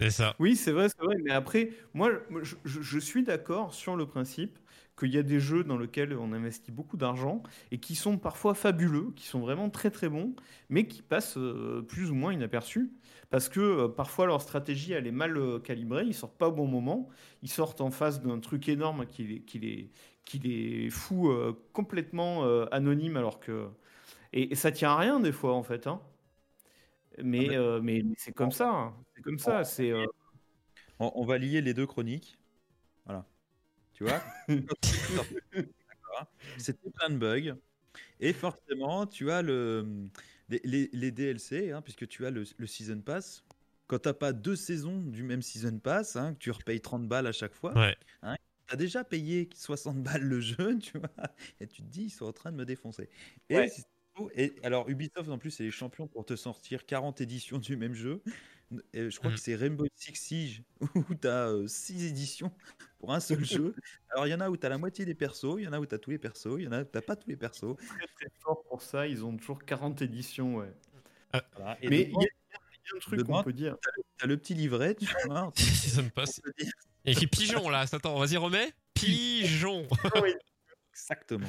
[0.00, 0.34] C'est ça.
[0.40, 1.16] Oui, c'est vrai, c'est vrai.
[1.22, 4.58] Mais après, moi, moi, je, je- je suis d'accord sur le principe
[4.98, 8.54] qu'il y a des jeux dans lesquels on investit beaucoup d'argent et qui sont parfois
[8.54, 10.34] fabuleux, qui sont vraiment très très bons,
[10.68, 12.92] mais qui passent euh, plus ou moins inaperçus.
[13.30, 16.52] Parce que euh, parfois leur stratégie elle est mal euh, calibrée, ils sortent pas au
[16.52, 17.08] bon moment,
[17.42, 19.90] ils sortent en face d'un truc énorme qui les, qui les,
[20.24, 21.30] qui les fout
[21.72, 23.68] complètement anonymes alors que.
[24.32, 25.86] Et, et ça tient à rien des fois en fait.
[25.86, 26.00] hein.
[27.22, 28.70] Mais, Ah ben- euh, mais, mais c'est comme ça.
[28.70, 28.94] hein.
[29.14, 29.64] C'est comme ça.
[29.64, 29.90] C'est.
[29.90, 30.06] euh,
[30.98, 32.38] On, on va lier les deux chroniques.
[33.06, 33.26] Voilà.
[33.94, 34.60] Tu vois hein.
[36.58, 37.56] C'était plein de bugs.
[38.20, 40.08] Et forcément, tu as le,
[40.48, 43.44] les, les- les DLC, hein, puisque tu as le, le Season Pass.
[43.88, 47.26] quand t'as pas deux saisons du même season pass, hein, que tu repayes 30 balles
[47.28, 47.96] à chaque fois, Ouais.
[48.66, 51.10] t'as déjà payé 60 balles le jeu, tu vois,
[51.60, 53.10] et tu te dis, ils sont en train de me défoncer.
[53.50, 53.70] Et, Ouais.
[54.34, 57.94] et alors, Ubisoft, en plus, c'est les champions pour te sortir 40 éditions du même
[57.94, 58.22] jeu.
[58.92, 59.34] Et je crois Mm.
[59.34, 60.62] que c'est Rainbow Six Siege
[61.08, 62.50] où t'as 6 éditions
[62.98, 63.74] pour un seul jeu.
[64.10, 65.78] Alors, il y en a où t'as la moitié des persos, il y en a
[65.78, 67.76] où t'as tous les persos, il y en a où t'as pas tous les persos.
[67.76, 69.06] Très très fort pour ça.
[69.06, 70.72] Ils ont toujours 40 éditions, ouais.
[71.56, 71.76] Voilà.
[71.82, 73.76] Et Mais il y, a- il y a un truc qu'on peut dire.
[74.18, 75.52] t'as le petit livret, tu vois.
[75.56, 76.38] Season Pass.
[76.38, 76.72] on peut dire
[77.04, 77.80] Il y a écrit pigeon là.
[77.92, 78.72] Attends, vas-y, remets.
[78.94, 79.86] Pigeon.
[80.92, 81.48] Exactement.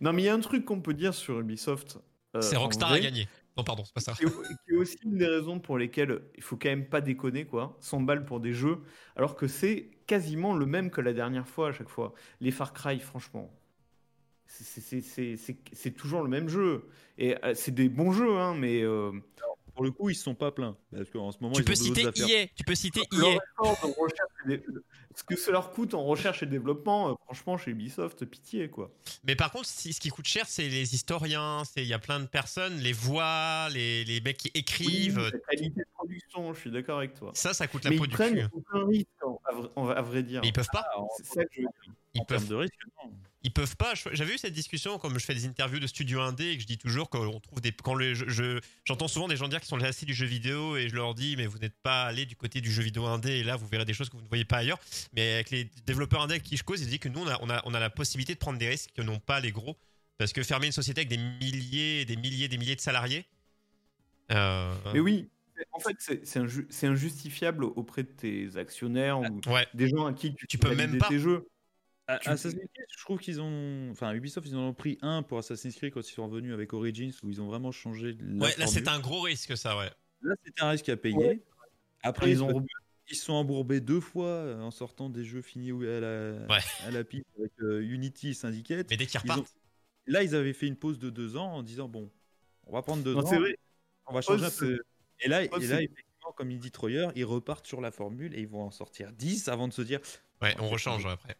[0.00, 1.98] Non, mais il y a un truc qu'on peut dire sur Ubisoft.
[2.34, 3.28] euh, C'est Rockstar vrai, a gagné.
[3.58, 4.12] Non, pardon, c'est pas ça.
[4.12, 7.00] Qui est, qui est aussi une des raisons pour lesquelles il faut quand même pas
[7.00, 7.76] déconner, quoi.
[7.80, 8.78] 100 balles pour des jeux,
[9.16, 12.14] alors que c'est quasiment le même que la dernière fois à chaque fois.
[12.40, 13.50] Les Far Cry, franchement,
[14.46, 16.88] c'est- c'est- c'est c'est- c'est- c'est toujours le même jeu.
[17.18, 19.12] Et euh, c'est des bons jeux, hein, mais euh,
[19.78, 20.76] Pour le coup, ils se sont pas plaints.
[20.90, 22.02] Parce qu'en ce moment, Tu ils peux citer.
[22.02, 22.48] EA.
[22.56, 24.60] Tu peux citer dé-
[25.14, 28.90] ce que ça leur coûte en recherche et développement, euh, franchement, chez Ubisoft, pitié, quoi.
[29.22, 31.62] Mais par contre, ce qui coûte cher, c'est les historiens.
[31.64, 35.18] C'est il y a plein de personnes, les voix, les, les mecs qui Oui, écrivent.
[35.32, 37.30] la qualité de production, je suis d'accord avec toi.
[37.34, 38.40] Ça, ça coûte la Mais peau ils du prennent cul.
[38.40, 38.50] hein.
[38.52, 40.40] aucun risque, en- à, vrai- en- à vrai dire.
[40.42, 40.84] Mais ils peuvent pas.
[40.92, 41.92] Ah, en, C'est ça que je veux dire.
[42.14, 43.12] Ils en termes peuvent, de risque, non.
[43.42, 43.92] ils peuvent pas.
[44.12, 46.66] J'avais eu cette discussion comme je fais des interviews de studio indé et que je
[46.66, 47.70] dis toujours qu'on trouve des.
[47.72, 50.76] Quand le, je- je- j'entends souvent des gens dire qu'ils sont lassés du jeu vidéo
[50.76, 53.32] et je leur dis mais vous n'êtes pas allé du côté du jeu vidéo indé
[53.32, 54.78] et là vous verrez des choses que vous ne voyez pas ailleurs.
[55.12, 57.38] Mais avec les développeurs indé avec qui je cause, ils disent que nous on a,
[57.42, 59.76] on a, on a la possibilité de prendre des risques que n'ont pas les gros
[60.16, 63.24] parce que fermer une société avec des milliers, des milliers, des milliers de salariés.
[64.32, 65.28] euh, Mais oui,
[65.72, 69.66] en fait, c'est c'est inju- c'est injustifiable auprès de tes actionnaires ou Ouais.
[69.74, 71.08] des gens à qui tu, Tu peux même pas.
[71.08, 71.46] tes jeux.
[72.22, 73.90] Tu- Assassin's Creed, je trouve qu'ils ont.
[73.90, 76.72] Enfin, Ubisoft, ils en ont pris un pour Assassin's Creed quand ils sont revenus avec
[76.72, 79.90] Origins, où ils ont vraiment changé la Ouais, là c'est un gros risque ça, ouais.
[80.22, 81.16] Là, c'était un risque à payer.
[81.16, 81.42] Ouais.
[82.02, 82.64] Après, Ils ont
[83.10, 86.60] ils, sont embourbés deux fois euh, en sortant des jeux finis à la, Ouais.
[86.86, 88.86] à la piste avec euh, Unity et Syndicate.
[88.90, 89.54] Mais dès qu'ils Ils ont- repartent.
[90.06, 92.10] Là, ils avaient fait une pause de deux ans en disant bon,
[92.66, 93.58] on va prendre deux Non, ans, c'est vrai.
[94.06, 94.78] on va changer un peu.
[95.20, 98.40] Et là, et là effectivement, comme il dit Troyer, ils repartent sur la formule et
[98.40, 100.00] ils vont en sortir 10 avant de se dire
[100.40, 101.36] Ouais, on rechange après.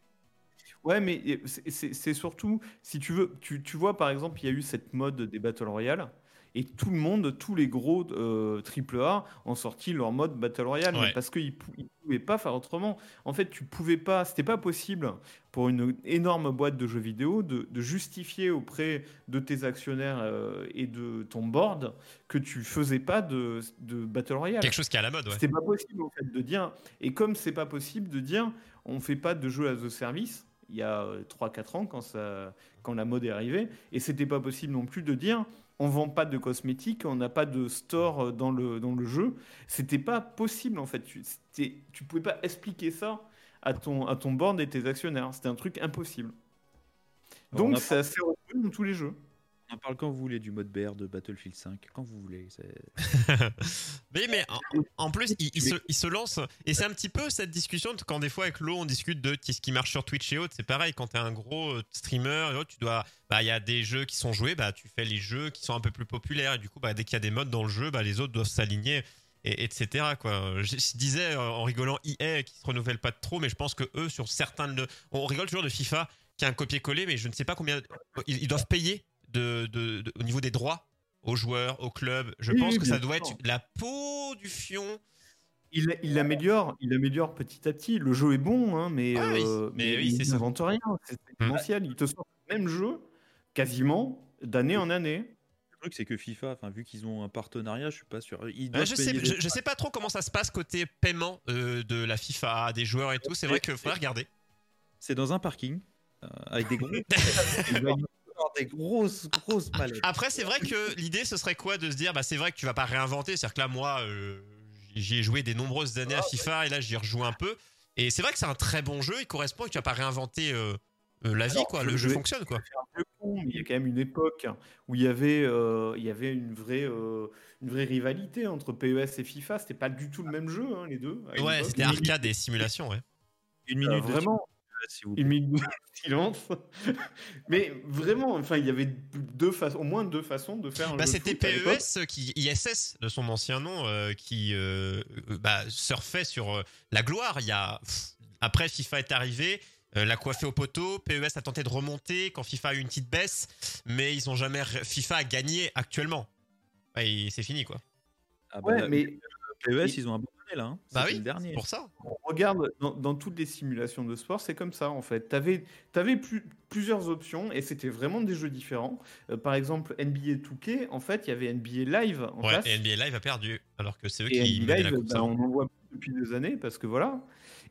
[0.85, 4.53] Ouais, mais c'est- surtout, si tu veux, tu, tu vois par exemple, il y a
[4.53, 6.11] eu cette mode des Battle Royale,
[6.55, 10.97] et tout le monde, tous les gros euh, AAA ont sorti leur mode Battle Royale,
[10.97, 11.13] Ouais.
[11.13, 12.97] parce qu'ils ne pouvaient pas faire autrement.
[13.27, 15.13] En fait, tu pouvais pas, c'était pas possible
[15.53, 20.67] pour une énorme boîte de jeux vidéo de, de justifier auprès de tes actionnaires euh,
[20.75, 21.95] et de ton board
[22.29, 24.61] que tu faisais pas de, de Battle Royale.
[24.63, 25.35] Quelque chose qui est à la mode, ouais.
[25.35, 26.73] C'était pas possible en fait de dire.
[27.03, 28.51] Et comme c'est pas possible de dire,
[28.87, 30.47] on fait pas de jeu as a service.
[30.69, 34.41] Il y a 3-4 ans quand ça, quand la mode est arrivée, et c'était pas
[34.41, 35.45] possible non plus de dire,
[35.79, 39.05] on vend pas de cosmétiques, on n'a pas de store euh, dans le dans le
[39.05, 39.37] jeu.
[39.67, 41.03] C'était pas possible en fait.
[41.05, 41.23] Tu,
[41.93, 43.23] tu pouvais pas expliquer ça
[43.63, 45.33] à ton à ton board et tes actionnaires.
[45.33, 46.33] C'était un truc impossible.
[47.53, 49.15] Donc a c'est assez retenu dans tous les jeux.
[49.71, 52.49] On parle quand vous voulez du mode BR de Battlefield 5, quand vous voulez.
[54.15, 54.47] mais mais
[54.97, 56.41] en, plus, il, se, il lance.
[56.65, 59.21] Et c'est un petit peu cette discussion de quand des fois avec Lo, on discute
[59.21, 60.55] de ce qui marche sur Twitch et autres.
[60.57, 63.05] C'est pareil, quand t'es un gros euh, streamer tu dois.
[63.29, 65.63] Bah, il y a des jeux qui sont joués, bah, tu fais les jeux qui
[65.63, 66.55] sont un peu plus populaires.
[66.55, 68.21] Et du coup, bah, dès qu'il y a des modes dans le jeu, bah, les
[68.21, 69.05] autres doivent s'aligner.
[69.45, 70.15] Et, etc.
[70.19, 70.63] Quoi.
[70.63, 73.89] Je, disais euh, en rigolant EA qui se renouvelle pas trop, mais je pense que
[73.95, 74.69] eux, sur certains.
[74.69, 77.55] de- on rigole toujours de FIFA qui a un copier-coller, mais je ne sais pas
[77.55, 77.81] combien.
[78.27, 80.89] Ils doivent payer de, de- de- au niveau des droits
[81.23, 82.35] aux joueurs, aux clubs.
[82.39, 84.99] Je Oui, pense oui, que ça doit être la peau du fion.
[85.73, 87.99] Il, il améliore, il améliore petit à petit.
[87.99, 90.33] Le jeu est bon, hein, mais, Ah oui, euh, mais oui, il c'est ça.
[90.33, 90.79] n'invente rien.
[91.05, 91.45] C'est Hmm.
[91.47, 91.85] démentiel.
[91.87, 93.01] Il te sort le même jeu
[93.53, 95.35] quasiment d'année en année.
[95.73, 98.49] Le truc, c'est que FIFA, enfin, vu qu'ils ont un partenariat, je suis pas sûr.
[98.49, 101.41] Ils doivent je, sais, je, je sais pas trop comment ça se passe côté paiement
[101.51, 103.35] euh, de la FIFA, des joueurs et tout.
[103.35, 104.27] C'est vrai qu'il faudrait regarder.
[104.99, 105.81] C'est dans un parking,
[106.25, 106.89] euh, avec des gros.
[108.57, 110.01] Des grosses, grosses mallettes.
[110.03, 112.57] Après, c'est vrai que l'idée, ce serait quoi de se dire, bah, c'est vrai que
[112.57, 113.37] tu vas pas réinventer.
[113.37, 114.41] C'est-à-dire que là, moi, euh,
[114.95, 117.57] j'y ai joué des nombreuses années à FIFA et là, j'y rejoue un peu.
[117.97, 119.15] Et c'est vrai que c'est un très bon jeu.
[119.21, 120.75] Il correspond et que tu vas pas réinventer euh,
[121.27, 121.83] euh, la vie, Alors, quoi.
[121.85, 122.59] je Le jeu fonctionne, quoi.
[122.65, 124.47] C'est un peu con, mais il y a quand même une époque
[124.87, 127.27] où il y avait, euh, il y avait une, vraie, euh,
[127.61, 129.59] une vraie rivalité entre PES et FIFA.
[129.59, 131.23] C'était pas du tout le même jeu, hein, les deux.
[131.41, 133.01] Ouais, c'était arcade et simulation, ouais.
[133.67, 134.48] Une Euh, minute vraiment,
[134.89, 135.23] silence, s'il vous plaît.
[135.23, 136.49] une minute de silence.
[137.49, 140.97] Mais vraiment, enfin, il y avait deux façons, au moins deux façons de faire un
[140.97, 141.79] Bah, c'était foot à l'époque.
[141.79, 146.63] PES qui ISS de son ancien nom euh, qui euh, euh, bah, surfait sur euh,
[146.93, 147.39] la gloire.
[147.41, 149.61] Il y a pff, après FIFA est arrivé,
[149.97, 150.99] euh, l'a coiffé au poteau.
[151.01, 153.49] PES a tenté de remonter quand FIFA a eu une petite baisse,
[153.87, 156.27] mais ils ont jamais FIFA a gagné actuellement.
[156.97, 157.79] Ouais, et c'est fini quoi.
[158.51, 159.07] Ah bah, Ouais, mais
[159.65, 160.65] PES, ils ont abandonné là.
[160.67, 160.79] Hein.
[160.93, 161.49] Bah oui, le dernier.
[161.49, 161.89] c'est pour ça.
[162.05, 165.29] On regarde dans, dans toutes les simulations de sport, c'est comme ça en fait.
[165.29, 168.99] Tu avais, plus, plusieurs options et c'était vraiment des jeux différents.
[169.31, 172.67] Euh, par exemple, NBA 2K, en fait, il y avait NBA Live en Ouais, face.
[172.67, 175.07] et NBA Live a perdu, alors que c'est eux Et qui NBA la Live, coupe.
[175.09, 175.23] bah, ça.
[175.23, 177.21] on en voit plus depuis des années parce que voilà.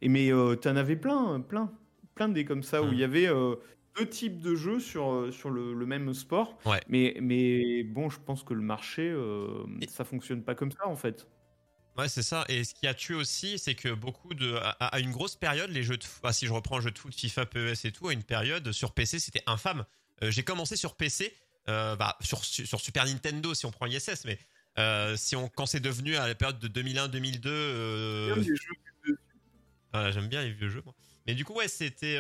[0.02, 0.30] Et mais
[0.62, 1.72] tu en avais plein, plein,
[2.16, 3.56] plein des comme ça où il y avait euh,
[3.98, 6.58] deux types de jeux sur, euh, sur le, le même sport.
[6.66, 6.82] Ouais.
[6.88, 10.96] Mais, mais bon, je pense que le marché, euh, ça fonctionne pas comme ça en
[10.96, 11.28] fait.
[11.98, 12.46] Ouais, c'est ça.
[12.48, 14.54] Et ce qui a tué aussi, c'est que beaucoup de.
[14.56, 16.06] À, à une grosse période, les jeux de.
[16.24, 18.72] ah, si je reprends un jeu de foot, FIFA, PES et tout, à une période,
[18.72, 19.84] sur PC, c'était infâme.
[20.24, 21.34] Euh, J'ai commencé sur PC,
[21.70, 24.38] euh, bah, sur, sur Super Nintendo, si on prend ISS, mais.
[24.78, 29.18] euh, si on, quand c'est devenu à la période de 2001-2002, euh, Les jeux
[29.94, 30.82] voilà, j'aime bien les vieux jeux.
[30.86, 30.94] moi.
[31.26, 32.20] Mais du coup, ouais, c'était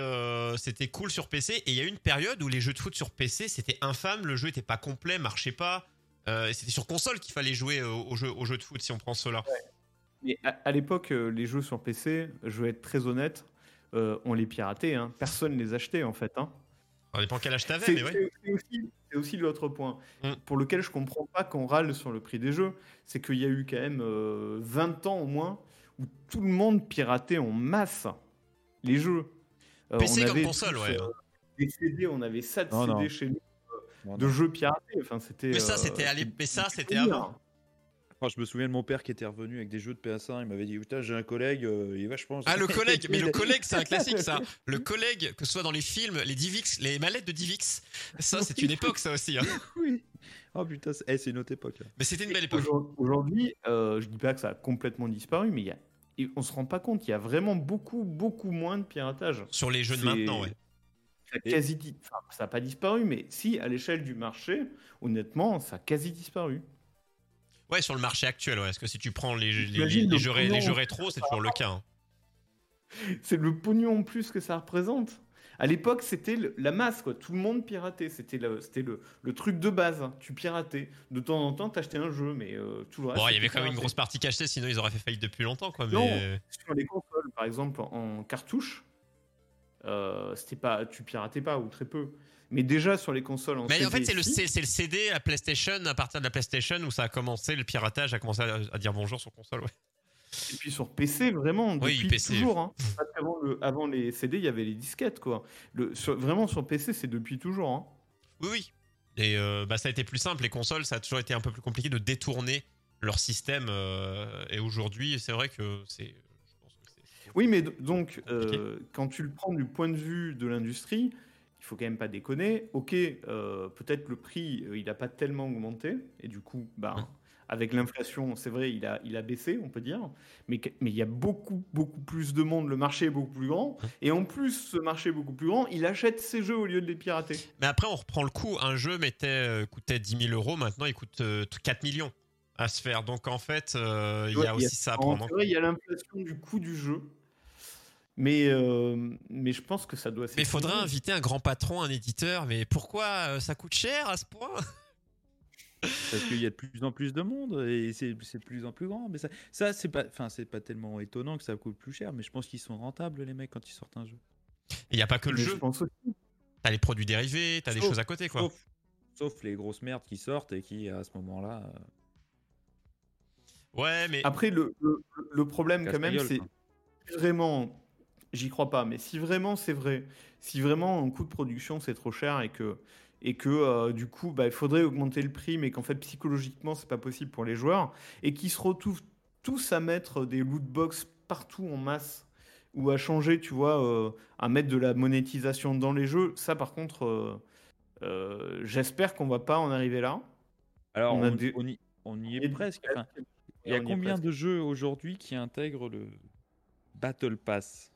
[0.57, 1.53] c'était cool sur PC.
[1.65, 3.77] Et il y a eu une période où les jeux de foot sur PC, c'était
[3.81, 4.25] infâme.
[4.25, 5.87] Le jeu était pas complet, marchait pas.
[6.27, 8.81] Euh, et c'était sur console qu'il fallait jouer euh, aux jeux, aux jeux de foot,
[8.81, 9.43] si on prend cela.
[10.23, 13.45] Mais à, à l'époque, euh, les jeux sur PC, je vais être très honnête,
[13.93, 14.95] euh, on les piratait.
[14.95, 15.13] Hein.
[15.19, 16.33] Personne les achetait en fait.
[16.37, 16.49] Hein.
[17.15, 18.11] Ça dépend quel âge t'avais, C'est mais ouais.
[18.69, 20.33] c'est- c'est aussi, l'autre point Mm.
[20.45, 22.73] pour lequel je comprends pas qu'on râle sur le prix des jeux.
[23.05, 25.59] C'est qu'il y a eu quand même euh, 20 ans au moins
[25.97, 28.05] où tout le monde piratait en masse
[28.83, 29.25] les jeux.
[29.93, 31.01] Euh, PC on comme avait console, tous, ouais.
[31.01, 31.07] euh,
[31.57, 33.07] des CD, on avait 7 Non, CD non.
[33.07, 33.39] chez nous
[34.05, 34.99] De jeux piratés.
[35.01, 35.49] Enfin, c'était.
[35.49, 36.05] Mais ça, euh, c'était
[36.39, 37.35] mais ça, c'était avant.
[38.19, 40.41] Enfin, je me souviens de mon père qui était revenu avec des jeux de PS1.
[40.41, 42.39] Il m'avait dit Putain, j'ai un collègue, euh, il est vachement.
[42.47, 44.39] Ah, le collègue, mais le collègue, c'est un classique, ça.
[44.65, 47.83] Le collègue, que ce soit dans les films, les Divix, les mallettes de Divix,
[48.17, 49.37] ça, c'est une époque, ça aussi.
[49.37, 49.43] hein.
[49.79, 50.03] oui.
[50.55, 51.77] Oh putain, c'est eh, c'est une autre époque.
[51.79, 51.85] Là.
[51.99, 52.61] Mais c'était une belle époque.
[52.61, 55.77] Aujourd- Aujourd'hui, euh, je dis pas que ça a complètement disparu, mais il y a,
[56.17, 59.45] et on se rend pas compte, il y a vraiment beaucoup, beaucoup moins de piratage.
[59.51, 60.53] Sur les jeux de maintenant, ouais.
[61.31, 64.15] Ça a Et- quasi, di- enfin, ça a pas disparu, mais si à l'échelle du
[64.15, 64.63] marché,
[65.01, 66.61] honnêtement, ça a quasi disparu.
[67.69, 68.65] Ouais, sur le marché actuel, ouais.
[68.65, 71.19] Parce que si tu prends les, les, les, T'imagines les le jeux, les rétro, c'est
[71.21, 71.69] toujours le cas.
[71.69, 71.83] hein.
[73.21, 75.19] C'est le pognon en plus que ça représente.
[75.59, 77.13] À l'époque, c'était la masse, quoi.
[77.15, 78.09] Tout le monde piratait.
[78.09, 80.01] C'était le, c'était le, le truc de base.
[80.03, 80.13] hein.
[80.19, 80.89] Tu piratais.
[81.11, 83.19] De temps en temps, t'achetais un jeu, mais euh, tout le reste.
[83.19, 85.21] Bon, il y avait quand même une grosse partie cachetée, sinon ils auraient fait faillite
[85.21, 85.87] depuis longtemps, quoi.
[85.87, 86.05] Non.
[86.05, 86.39] Mais...
[86.63, 88.85] Sur les consoles, par exemple, en cartouche,
[89.87, 92.09] euh, c'était pas, tu piratais pas ou très peu.
[92.49, 95.85] Mais déjà sur les consoles en Mais en fait, c'est le, le CD, la PlayStation,
[95.85, 98.77] à partir de la PlayStation où ça a commencé, le piratage a commencé à, à
[98.77, 99.69] dire bonjour sur console, ouais.
[100.53, 102.33] Et puis sur PC, vraiment, Oui, depuis PC.
[102.33, 102.59] toujours.
[102.59, 102.73] Hein.
[103.15, 105.43] Qu'avant le- avant les CD, il y avait les disquettes, quoi.
[105.73, 107.69] Le, sur- vraiment, sur PC, c'est depuis toujours.
[107.69, 107.85] Hein.
[108.41, 108.73] Oui, oui.
[109.17, 110.43] Et euh, bah, ça a été plus simple.
[110.43, 112.63] Les consoles, ça a toujours été un peu plus compliqué de détourner
[113.01, 113.67] leur système.
[113.69, 116.13] euh, et aujourd'hui, c'est vrai que c'est.
[116.13, 116.91] je pense que
[117.25, 121.11] c'est- Oui, mais donc, euh, quand tu le prends du point de vue de l'industrie,
[121.59, 122.69] il faut quand même pas déconner.
[122.73, 126.95] Ok, euh, peut-être le prix, euh, il n'a pas tellement augmenté, et du coup, bah,
[126.97, 127.03] Ouais.
[127.47, 130.09] avec l'inflation, c'est vrai, il a, il a baissé, on peut dire.
[130.47, 133.47] Mais mais il y a beaucoup, beaucoup plus de monde, le marché est beaucoup plus
[133.49, 133.89] grand, Ouais.
[134.01, 136.81] et en plus, ce marché est beaucoup plus grand, il achète ses jeux au lieu
[136.81, 137.35] de les pirater.
[137.61, 138.57] Mais après, on reprend le coup.
[138.61, 140.57] Un jeu mettait, coûtait 10 000 euros.
[140.57, 142.11] Maintenant, il coûte euh, 4 millions
[142.57, 143.03] à se faire.
[143.03, 145.23] Donc, en fait, il y a aussi ça à en- prendre.
[145.23, 147.01] en C'est vrai, il y a l'inflation du coût du jeu.
[148.17, 150.83] Mais, euh, mais je pense que ça doit Mais il faudrait s'effondrer.
[150.85, 152.45] inviter un grand patron, un éditeur.
[152.47, 154.49] Mais pourquoi euh, ça coûte cher à ce point?
[155.81, 158.65] Parce qu'il y a de plus en plus de monde et c'est c'est de plus
[158.65, 159.07] en plus grand.
[159.09, 162.11] Mais ça, ça c'est pas, enfin, c'est pas tellement étonnant que ça coûte plus cher.
[162.13, 164.17] Mais je pense qu'ils sont rentables les mecs quand ils sortent un jeu.
[164.89, 165.59] Il n'y a pas que le Mais je jeu.
[165.59, 166.15] pense aussi.
[166.63, 168.41] T'as les produits dérivés, t'as des choses à côté, quoi.
[168.41, 168.65] Sauf,
[169.13, 171.71] sauf les grosses merdes qui sortent et qui à ce moment-là.
[171.75, 171.79] euh,
[173.81, 174.21] Ouais, mais.
[174.23, 176.39] Après, le, le, le problème, quand même, c'est
[177.19, 177.79] vraiment,
[178.33, 180.05] j'y crois pas, mais si vraiment c'est vrai,
[180.41, 182.77] si vraiment un coût de production c'est trop cher et que,
[183.21, 186.75] et que euh, du coup, bah, il faudrait augmenter le prix, mais qu'en fait, psychologiquement,
[186.75, 189.01] c'est pas possible pour les joueurs, et qu'ils se retrouvent
[189.43, 192.27] tous à mettre des loot box partout en masse,
[192.73, 196.55] ou à changer, tu vois, euh, à mettre de la monétisation dans les jeux, ça
[196.55, 197.41] par contre, euh,
[198.03, 200.21] euh, j'espère qu'on va pas en arriver là.
[200.93, 202.85] Alors On on, a des- on y, on y est presque.
[202.91, 203.07] enfin,
[203.65, 206.07] il y a y combien de jeux aujourd'hui qui intègrent le
[206.95, 207.91] Battle Pass?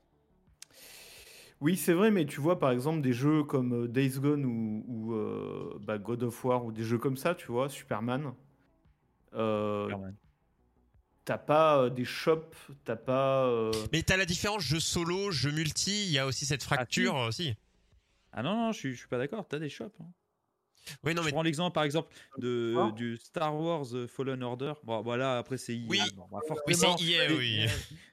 [1.62, 4.84] Oui, c'est vrai, mais tu vois, par exemple, des jeux comme euh, Days Gone ou,
[4.88, 8.34] ou, euh, bah, God of War ou des jeux comme ça, tu vois, Superman.
[9.34, 10.16] euh, Superman
[11.24, 13.46] t'as pas euh, des shops, t'as pas.
[13.46, 17.16] euh, Mais t'as la différence jeu solo, jeu multi, il y a aussi cette fracture
[17.16, 17.54] euh, aussi.
[18.34, 19.48] Ah non, non, je suis, je suis pas d'accord.
[19.48, 19.94] T'as des shops.
[20.02, 20.06] hein.
[21.04, 22.92] Oui, non, je mais prends l'exemple par exemple de, Ah.
[22.96, 24.74] du Star Wars euh, Fallen Order.
[24.84, 25.86] Bon, voilà, après c'est EA.
[25.88, 26.00] Oui.
[26.16, 27.62] Bon, bah, Oui, c'est EA, mais, oui.
[27.64, 27.68] euh,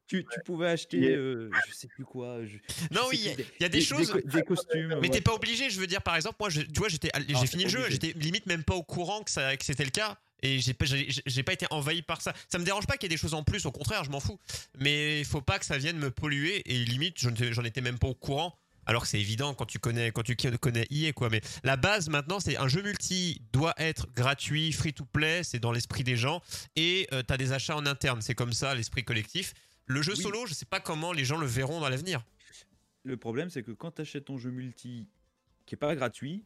[0.06, 1.16] Tu, tu pouvais acheter, EA.
[1.16, 2.38] euh, je sais plus quoi.
[2.44, 2.56] je-
[2.94, 4.12] non, je oui, il y, a- y des, choses.
[4.24, 4.88] des costumes.
[4.88, 5.08] Mais ouais.
[5.10, 7.46] t'es pas obligé, je veux dire, par exemple, moi, je- tu vois, j'étais, Non, j'ai
[7.46, 10.16] fini le jeu, j'étais limite même pas au courant que, ça, que c'était le cas.
[10.40, 12.32] Et j'ai pas, j'ai pas été envahi par ça.
[12.48, 14.20] Ça me dérange pas qu'il y ait des choses en plus, au contraire, je m'en
[14.20, 14.38] fous.
[14.78, 16.62] Mais il faut pas que ça vienne me polluer.
[16.72, 18.56] Et limite, j'en étais même pas au courant.
[18.88, 21.28] Alors que c'est évident quand tu connais, quand tu connais EA, quoi.
[21.28, 25.60] Mais la base maintenant, c'est un jeu multi doit être gratuit, free to play, c'est
[25.60, 26.40] dans l'esprit des gens.
[26.74, 29.52] Et tu t'as des achats en interne, c'est comme ça l'esprit collectif.
[29.84, 30.22] Le jeu Oui.
[30.22, 32.24] solo, je sais pas comment les gens le verront dans l'avenir.
[33.04, 35.06] Le problème, c'est que quand tu achètes ton jeu multi
[35.66, 36.44] qui est pas gratuit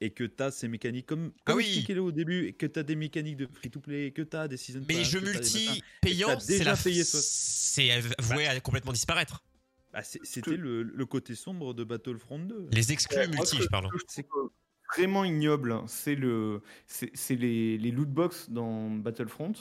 [0.00, 1.64] et que tu as ces mécaniques comme, Ah comme oui.
[1.66, 4.46] expliqué Léo au début, et que tu as des mécaniques de free-to-play, que tu as
[4.48, 8.92] des season Mais les pass, jeux multi payants, c'est la, payé c'est voué à complètement
[8.92, 9.42] disparaître.
[9.92, 12.68] Bah, c'est- C'était le, le côté sombre de Battlefront 2.
[12.72, 13.86] Les exclus Ouais, multi, ce que- je parle.
[13.86, 14.50] ce que je trouve
[14.96, 19.52] vraiment ignoble, hein, c'est le, c'est c'est les, les loot box dans Battlefront.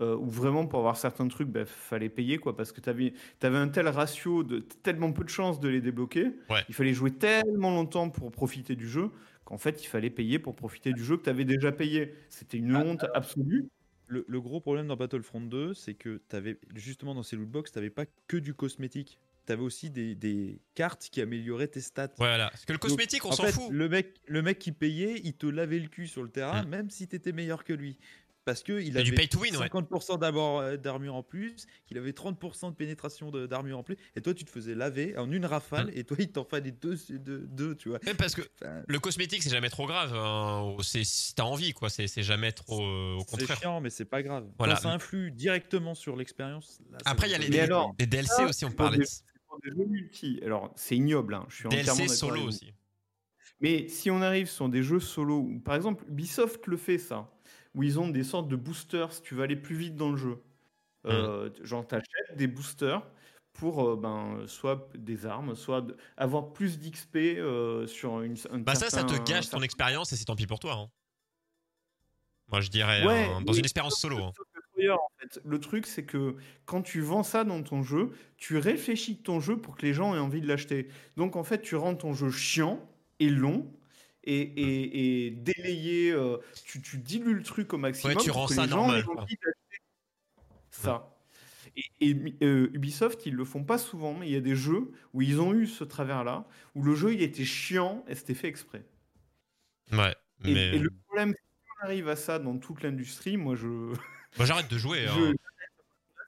[0.00, 3.14] euh, où vraiment pour avoir certains trucs, bah, fallait payer quoi, parce que tu avais,
[3.42, 6.32] un tel ratio de tellement peu de chances de les débloquer.
[6.50, 6.64] Ouais.
[6.68, 9.10] Il fallait jouer tellement longtemps pour profiter du jeu
[9.44, 12.12] qu'en fait il fallait payer pour profiter du jeu que tu avais déjà payé.
[12.28, 13.68] C'était une Ah, honte absolue.
[14.08, 17.88] Le, le gros problème dans Battlefront 2, c'est que t'avais justement dans ces lootbox, t'avais
[17.88, 19.20] pas que du cosmétique.
[19.46, 22.08] T'avais aussi des, des cartes qui amélioraient tes stats.
[22.16, 22.48] Voilà.
[22.50, 23.70] Parce que le Donc, cosmétique, on en s'en fout.
[23.70, 26.68] Le mec, le mec qui payait, il te lavait le cul sur le terrain, Mm.
[26.68, 27.98] même si t'étais meilleur que lui.
[28.46, 29.68] Parce que il C'est avait du pay to win, ouais.
[29.68, 34.20] 50% d'abord euh, d'armure en plus, qu'il avait 30% de pénétration d'armure en plus, et
[34.20, 35.92] toi tu te faisais laver en une rafale, Mm.
[35.94, 38.00] et toi il t'en fallait deux, deux, deux, tu vois.
[38.04, 40.12] Même parce que Enfin, le cosmétique, c'est jamais trop grave.
[40.14, 40.76] hein.
[40.82, 41.88] C'est si t'as envie, quoi.
[41.88, 42.82] C'est c'est jamais trop.
[42.84, 43.58] euh, au c'est contraire.
[43.60, 44.46] chiant, mais c'est pas grave.
[44.58, 44.74] Voilà.
[44.74, 46.80] Quand ça influe directement sur l'expérience.
[47.06, 47.48] Après, il y a les,
[48.06, 49.06] DLC aussi, on c'est parlait.
[49.62, 50.40] Des- jeux multi.
[50.44, 52.74] Alors c'est ignoble, hein, je suis entièrement DLC d'accord solo avec aussi.
[53.60, 57.30] Mais si on arrive sur des jeux solo, où, par exemple Ubisoft le fait ça,
[57.74, 60.16] où ils ont des sortes de boosters si tu veux aller plus vite dans le
[60.16, 60.42] jeu.
[61.06, 63.06] Euh, genre t'achètes des boosters
[63.52, 68.58] pour euh, ben, soit des armes, soit de- avoir plus d'XP euh, sur une, un
[68.60, 70.74] Bah, ça, ça te gâche ton expérience et c'est tant pis pour toi.
[70.74, 70.88] hein.
[72.48, 74.18] Moi, je dirais Ouais, hein, dans une expérience solo.
[74.36, 74.46] Sauf
[74.86, 78.58] Troyer, en fait, Le truc, c'est que quand tu vends ça dans ton jeu, tu
[78.58, 80.88] réfléchis ton jeu pour que les gens aient envie de l'acheter.
[81.16, 82.80] Donc, en fait, tu rends ton jeu chiant
[83.20, 83.72] et long
[84.24, 86.10] et, et, et délayé.
[86.12, 88.16] euh, tu, tu dilues le truc au maximum.
[88.16, 89.82] Ouais, tu pour rends que ça les gens aient envie d'acheter
[90.70, 91.10] Ça.
[91.76, 94.92] Et, et, euh, Ubisoft, ils le font pas souvent, mais il y a des jeux
[95.12, 98.48] où ils ont eu ce travers-là, où le jeu il était chiant et c'était fait
[98.48, 98.84] exprès.
[99.92, 100.14] Ouais.
[100.44, 103.66] Et, Mais et le problème, si on arrive à ça dans toute l'industrie, moi je.
[104.36, 105.06] moi, j'arrête de jouer.
[105.06, 105.14] hein.
[105.16, 105.34] je-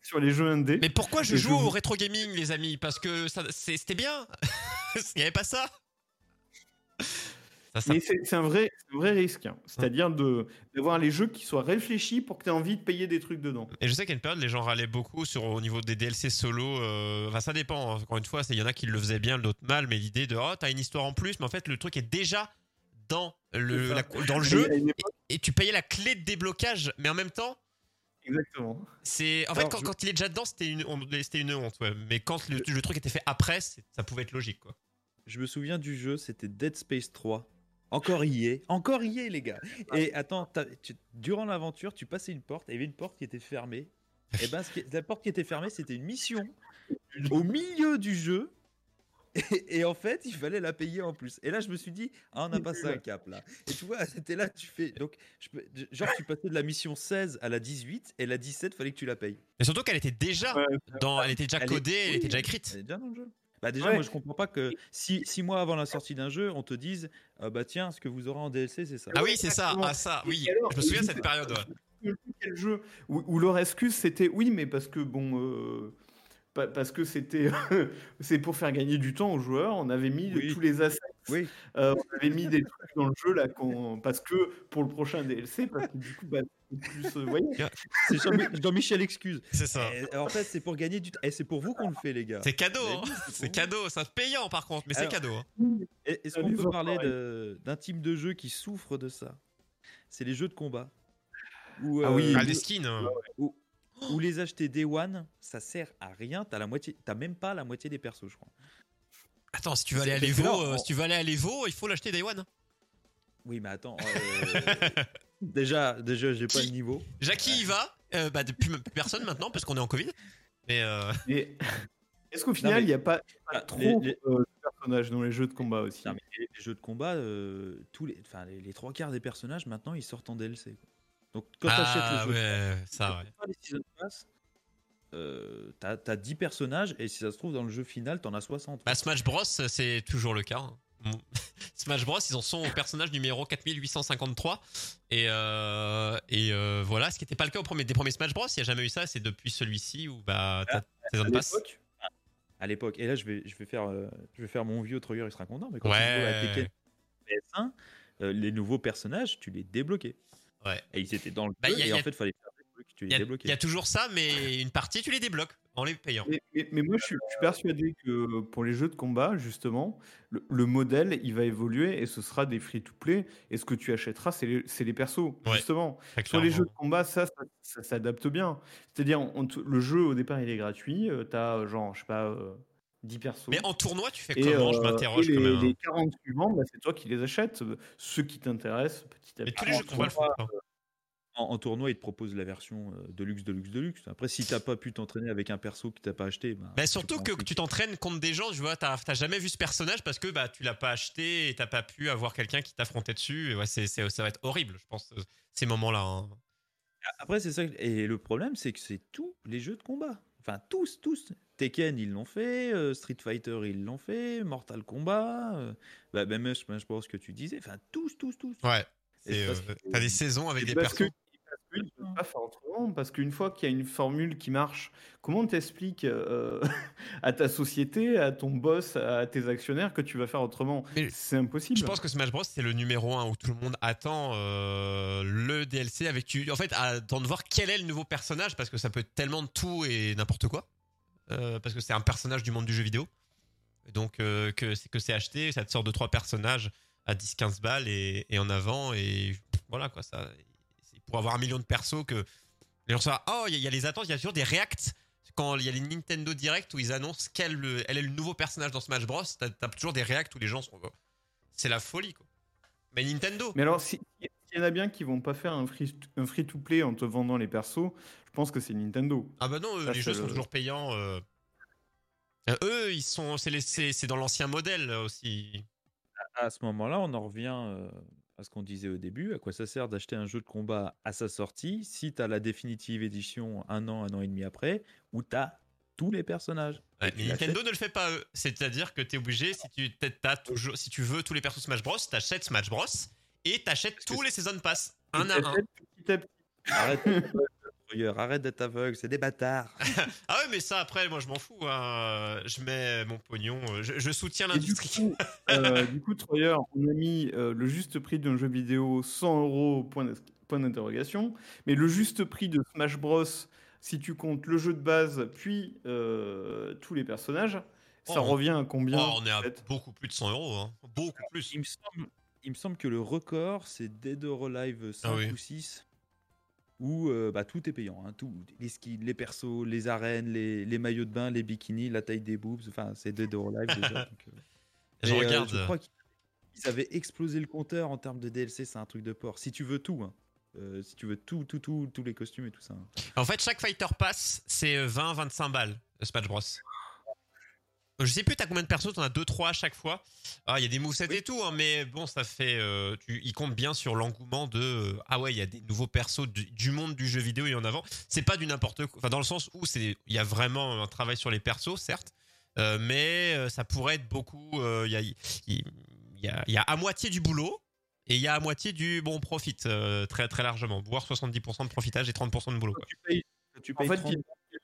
[0.03, 0.79] sur les jeux indés.
[0.81, 2.77] Mais pourquoi je joue au rétro gaming, les amis?
[2.77, 4.27] Parce que c'était bien.
[4.95, 5.69] Il n'y avait pas ça.
[7.75, 9.45] Ça, c'est un vrai, un vrai risque.
[9.45, 9.57] hein.
[9.67, 13.07] C'est-à-dire de d'avoir les jeux qui soient réfléchis pour que tu aies envie de payer
[13.07, 13.69] des trucs dedans.
[13.83, 16.31] Et je sais qu'à une période, les gens râlaient beaucoup sur au niveau des DLC
[16.31, 16.81] solo.
[16.81, 17.97] euh, Enfin, ça dépend.
[17.97, 18.01] hein.
[18.01, 19.89] Encore une fois, il y en a qui le faisaient bien, d'autres mal.
[19.89, 22.03] Mais l'idée de oh, t'as une histoire en plus, mais en fait, le truc est
[22.11, 22.51] déjà
[23.11, 24.71] dans le, la- dans le jeu
[25.29, 27.59] et tu payais la clé de déblocage, mais en même temps,
[28.27, 28.85] Exactement.
[29.03, 31.53] c'est en fait quand, je- quand il est déjà dedans, c'était une honte- c'était une
[31.55, 31.75] honte.
[31.81, 31.93] ouais.
[32.09, 34.77] Mais quand le, le truc était fait après, ça pouvait être logique, quoi.
[35.27, 37.49] Je me souviens du jeu, c'était Dead Space 3.
[37.91, 39.61] Encore y est, encore y est les gars.
[39.95, 40.51] Et attends,
[40.83, 43.39] tu- durant l'aventure, tu passais une porte, et il y avait une porte qui était
[43.41, 43.89] fermée.
[44.43, 46.43] Et ben, ce qui- la porte qui était fermée, c'était une mission
[47.31, 48.53] au milieu du jeu.
[49.53, 51.39] Et, et en fait, il fallait la payer en plus.
[51.43, 53.43] Et là, je me suis dit, ah, on a passé un cap là.
[53.69, 54.93] Et tu vois, c'était là, tu fais.
[54.93, 58.39] Donc, je peux- genre, tu passais de la mission 16 à la 18, et la
[58.39, 59.39] 17, fallait que tu la payes.
[59.59, 60.65] Mais surtout qu'elle était déjà Ouais,
[61.01, 62.75] dans, elle était déjà Elle est- codée, elle était déjà Elle écrite.
[62.79, 63.29] est déjà dans le jeu.
[63.63, 63.95] Bah déjà, Ouais.
[63.95, 66.75] moi je comprends pas que si six mois avant la sortie d'un jeu, on te
[66.75, 67.09] dise
[67.41, 69.11] ah bah tiens, ce que vous aurez en DLC, c'est ça.
[69.15, 69.75] Ah oui, c'est ça.
[69.83, 70.47] Ah ça, oui.
[70.51, 71.51] Alors, Je me souviens de cette période.
[72.03, 72.13] ouais.
[72.41, 75.41] Quel jeu où, où leur excuse c'était oui, mais parce que bon.
[75.41, 75.95] euh,
[76.67, 77.51] parce que c'était
[78.21, 79.77] c'est pour faire gagner du temps aux joueurs.
[79.77, 80.55] On avait mis Oui.
[80.55, 80.99] tous les assets.
[81.29, 81.49] Oui.
[81.77, 84.35] euh, on avait mis des trucs dans le jeu là qu'on- parce que
[84.71, 86.39] pour le prochain DLC parce que du coup bah,
[86.81, 87.47] plus euh, vous voyez.
[88.09, 89.43] C'est Jean- Jean-Michel excuse.
[89.53, 89.91] C'est ça.
[90.13, 91.21] Eh, en fait, c'est pour gagner du temps.
[91.23, 92.41] Et c'est pour vous qu'on le fait, les gars.
[92.43, 93.03] C'est cadeau, hein.
[93.31, 95.33] c'est cadeau, c'est payant par contre, mais c'est cadeau.
[95.35, 95.45] hein.
[96.07, 96.97] Et- Est-ce Ah, qu'on peut parler
[97.65, 99.37] d'un type de jeu qui souffre de ça?
[100.09, 100.91] C'est les jeux de combat.
[101.83, 102.33] Où, Ah oui.
[102.35, 102.87] euh, Ah, les skins.
[102.87, 103.07] hein.
[103.39, 103.55] où,
[104.11, 106.45] où les acheter Day One, ça sert à rien.
[106.45, 108.53] T'as la moitié, t'as même pas la moitié des persos, je crois.
[109.53, 111.67] Attends, si tu veux aller à l'Evo, euh, on- si tu veux aller à l'Evo,
[111.67, 112.45] il faut l'acheter Day One.
[113.45, 113.97] Oui, mais attends.
[114.01, 114.05] euh,
[115.41, 117.03] déjà, déjà, j'ai pas le niveau.
[117.21, 117.93] Jackie y va.
[118.15, 120.11] Euh, bah depuis plus personne maintenant parce qu'on est en Covid.
[120.69, 121.13] Mais euh,
[122.31, 123.25] est-ce qu'au final il n'y a pas, pas
[123.55, 126.03] Ah, trop les- les- euh, de personnages dans les jeux de combat aussi?
[126.07, 129.11] Non, mais les, les jeux de combat, euh, tous les, enfin, les, les trois quarts
[129.11, 130.75] des personnages maintenant ils sortent en DLC.
[130.75, 130.89] quoi.
[131.37, 133.25] Donc quand t'achètes ah le jeu, ouais, ça ouais.
[133.39, 134.27] pas les season pass,
[135.13, 138.33] euh, t'as, t'as 10 personnages et si ça se trouve dans le jeu final t'en
[138.33, 138.81] as 60.
[138.87, 140.61] Bah Smash Bros c'est toujours le cas.
[140.61, 140.79] hein.
[141.75, 144.63] Smash Bros, ils en sont au personnage numéro 4853.
[145.11, 148.11] Et, euh, et euh, voilà, ce qui n'était pas le cas au premier, des premiers
[148.13, 148.47] Smash Bros.
[148.49, 149.07] Il n'y a jamais eu ça.
[149.07, 150.81] C'est depuis celui-ci où bah, Ah,
[151.13, 151.55] tes zones passent.
[152.59, 154.99] À l'époque, et là je vais, je vais, faire, euh, je vais faire mon vieux
[154.99, 155.99] Troyer, il sera content, mais quand Ouais.
[155.99, 156.69] tu jouais à Tekken
[157.29, 157.71] PS1,
[158.23, 160.17] euh, les nouveaux personnages, tu les débloquais.
[160.67, 160.81] Ouais.
[160.95, 162.35] Et ils étaient dans le Bah, jeu, y a- et a- en fait, il fallait
[162.43, 163.43] faire des trucs, tu les y, a, débloquais.
[163.47, 166.25] il y a toujours ça, mais une partie, tu les débloques en les payant.
[166.29, 169.37] Mais, mais- mais moi, je suis, je suis persuadé que pour les jeux de combat,
[169.37, 169.99] justement,
[170.31, 173.27] le, le modèle, il va évoluer et ce sera des free-to-play.
[173.51, 175.99] Et ce que tu achèteras, c'est les, c'est les persos, Ouais, justement.
[176.25, 178.59] Sur les jeux de combat, ça, ça, ça s'adapte bien.
[178.95, 179.21] C'est-à-dire,
[179.65, 181.11] le jeu, au départ, il est gratuit.
[181.31, 182.55] tu as, genre, je sais pas, euh,
[183.03, 183.49] 10 persos.
[183.49, 184.73] Mais en tournoi, tu fais Et, comment?
[184.73, 185.55] Je euh, m'interroge quand les, même.
[185.57, 185.63] hein.
[185.63, 187.63] les 40 suivants, bah, c'est toi qui les achètes.
[187.99, 189.55] Ceux qui t'intéressent, petit à Mais petit.
[189.57, 190.25] tous les jeux de combat le font.
[190.39, 190.47] hein.
[191.39, 194.03] En, en tournoi, ils te proposent la version euh, de luxe, de luxe, de luxe.
[194.09, 196.87] Après, si t'as pas pu t'entraîner avec un perso que t'as pas acheté, bah, Bah
[196.87, 200.19] surtout que tu t'entraînes contre des gens, tu vois, t'as jamais vu ce personnage parce
[200.19, 203.51] que bah tu l'as pas acheté et t'as pas pu avoir quelqu'un qui t'affrontait dessus.
[203.53, 205.13] Et ouais, c'est, ça va être horrible, je pense,
[205.53, 206.01] ces moments-là.
[206.01, 206.31] hein.
[207.19, 207.65] Après, c'est ça.
[207.65, 210.23] Et le problème, c'est que c'est tous les jeux de combat.
[210.41, 211.33] Enfin, tous, tous.
[211.57, 212.73] Tekken, ils l'ont fait.
[212.73, 214.45] euh, Street Fighter, ils l'ont fait.
[214.45, 215.57] Mortal Kombat.
[215.57, 215.73] euh,
[216.13, 217.59] bah, même Smash Bros, que tu disais.
[217.59, 218.57] Enfin, tous, tous, tous.
[218.63, 218.85] Ouais.
[219.29, 219.55] Euh,
[219.93, 221.09] t'as des saisons avec des que-
[222.95, 226.61] parce qu'une fois qu'il y a une formule qui marche, comment t'expliques euh,
[227.23, 230.85] à ta société, à ton boss, à tes actionnaires que tu vas faire autrement?
[231.11, 231.79] C'est impossible.
[231.79, 235.23] Je pense que Smash Bros c'est le numéro 1 où tout le monde attend euh,
[235.25, 238.71] le DLC avec tu en fait attend de voir quel est le nouveau personnage parce
[238.71, 240.69] que ça peut être tellement de tout et n'importe quoi
[241.33, 243.07] Euh, parce que c'est un personnage du monde du jeu vidéo.
[243.93, 246.71] Donc euh, que c'est acheté ça te sort de trois personnages
[247.07, 249.37] à 10-15 balles et, en avant et
[249.69, 250.29] voilà quoi ça
[250.83, 252.25] c'est pour avoir un million de persos que
[252.89, 254.93] les gens sont oh il y, a- les attentes il y a toujours des reacts.
[255.37, 258.09] Quand il y a les Nintendo Direct où ils annoncent quel le- elle est le
[258.09, 260.81] nouveau personnage dans Smash Bros t'as t'as toujours des reacts où les gens sont
[261.53, 262.27] c'est la folie quoi.
[262.95, 263.53] Mais Nintendo.
[263.55, 264.01] Mais alors, si-
[264.57, 267.05] s'il y en a bien qui vont pas faire un free, un free-to-play en te
[267.05, 267.91] vendant les persos,
[268.27, 269.31] je pense que c'est Nintendo.
[269.41, 271.21] ah bah non eux, Ça, les jeux sont toujours payants euh.
[272.49, 275.65] Euh, eux ils sont c'est dans l'ancien modèle aussi
[276.37, 277.91] À ce moment-là, on en revient euh,
[278.39, 279.35] à ce qu'on disait au début.
[279.35, 282.29] À quoi ça sert d'acheter un jeu de combat à sa sortie si tu as
[282.29, 285.59] la définitive édition un an, un an et demi après, où tu as
[285.97, 288.25] tous les personnages Ouais, Et tu mais Nintendo ne le fait pas eux.
[288.33, 291.83] C'est-à-dire que t'es obligé, si tu t'as toujours, si tu veux tous les persos Smash
[291.83, 292.85] Bros, t'achètes Smash Bros
[293.55, 295.41] et t'achètes tous les Season Pass, un à un.
[295.43, 295.67] t'achètes
[295.97, 296.29] petit à petit.
[296.71, 297.49] Arrête d'être aveugle,
[297.89, 299.73] Troyer, arrête d'être aveugle, c'est des bâtards.
[300.29, 301.59] Ah ouais, mais ça après, moi je m'en fous.
[301.63, 302.41] hein.
[302.45, 305.13] Je mets mon pognon, euh, je, je soutiens du l'industrie.
[305.51, 309.41] euh, du coup, Troyer, on a mis euh, le juste prix d'un jeu vidéo 100
[309.43, 311.35] euros, point d'interrogation.
[311.67, 313.25] Mais le juste prix de Smash Bros,
[313.81, 317.61] si tu comptes le jeu de base, puis euh, tous les personnages,
[318.05, 320.73] ça Oh, revient à combien Oh, on est à beaucoup plus de 100 euros, hein.
[320.95, 321.53] beaucoup plus.
[321.53, 322.09] Il me semble,
[322.47, 325.31] il me semble que le record, c'est Dead or Alive 5 Ah oui.
[325.31, 325.87] ou 6,
[326.79, 328.03] où euh, bah, tout est payant.
[328.07, 331.91] hein, tout, les skins, les persos, les arènes, les, les maillots de bain, les bikinis,
[331.91, 334.05] la taille des boobs, enfin, c'est Dead or Alive déjà.
[334.11, 334.39] donc, euh.
[335.03, 335.49] Je Mais, euh, regarde.
[335.51, 335.91] je crois qu'ils
[336.67, 339.39] avaient explosé le compteur en termes de DLC, c'est un truc de porc.
[339.39, 340.15] Si tu veux tout, hein.
[340.59, 342.73] Euh, si tu veux tout, tout, tout, tous les costumes et tout ça.
[342.73, 342.87] hein.
[343.17, 346.41] En fait, chaque Fighter Pass, c'est 20-25 balles, le Smash Bros.
[347.99, 350.03] Je sais plus, t'as combien de persos T'en as 2-3 à chaque fois.
[350.47, 352.59] Ah, il y a des movesets et tout, hein, mais bon, ça fait.
[352.59, 354.61] Euh, tu, ils comptent bien sur l'engouement de.
[354.61, 357.47] euh, ah ouais, il y a des nouveaux persos du, du monde du jeu vidéo
[357.47, 357.83] et en avant.
[358.09, 358.99] C'est pas du n'importe quoi.
[358.99, 361.77] Enfin, dans le sens où c'est, il y a vraiment un travail sur les persos,
[361.81, 362.13] certes,
[362.59, 364.61] euh, mais euh, ça pourrait être beaucoup.
[364.61, 365.15] euh, Il y, a, il,
[365.47, 365.63] il
[366.23, 367.61] y, a, il y a à moitié du boulot.
[368.09, 370.81] Et il y a à moitié du bon profit, euh, très très largement.
[370.81, 372.73] Voire 70% de profitage et 30% de boulot.
[372.73, 372.85] Quoi.
[372.87, 373.25] Tu payes,
[373.65, 374.15] tu En payes fait, 30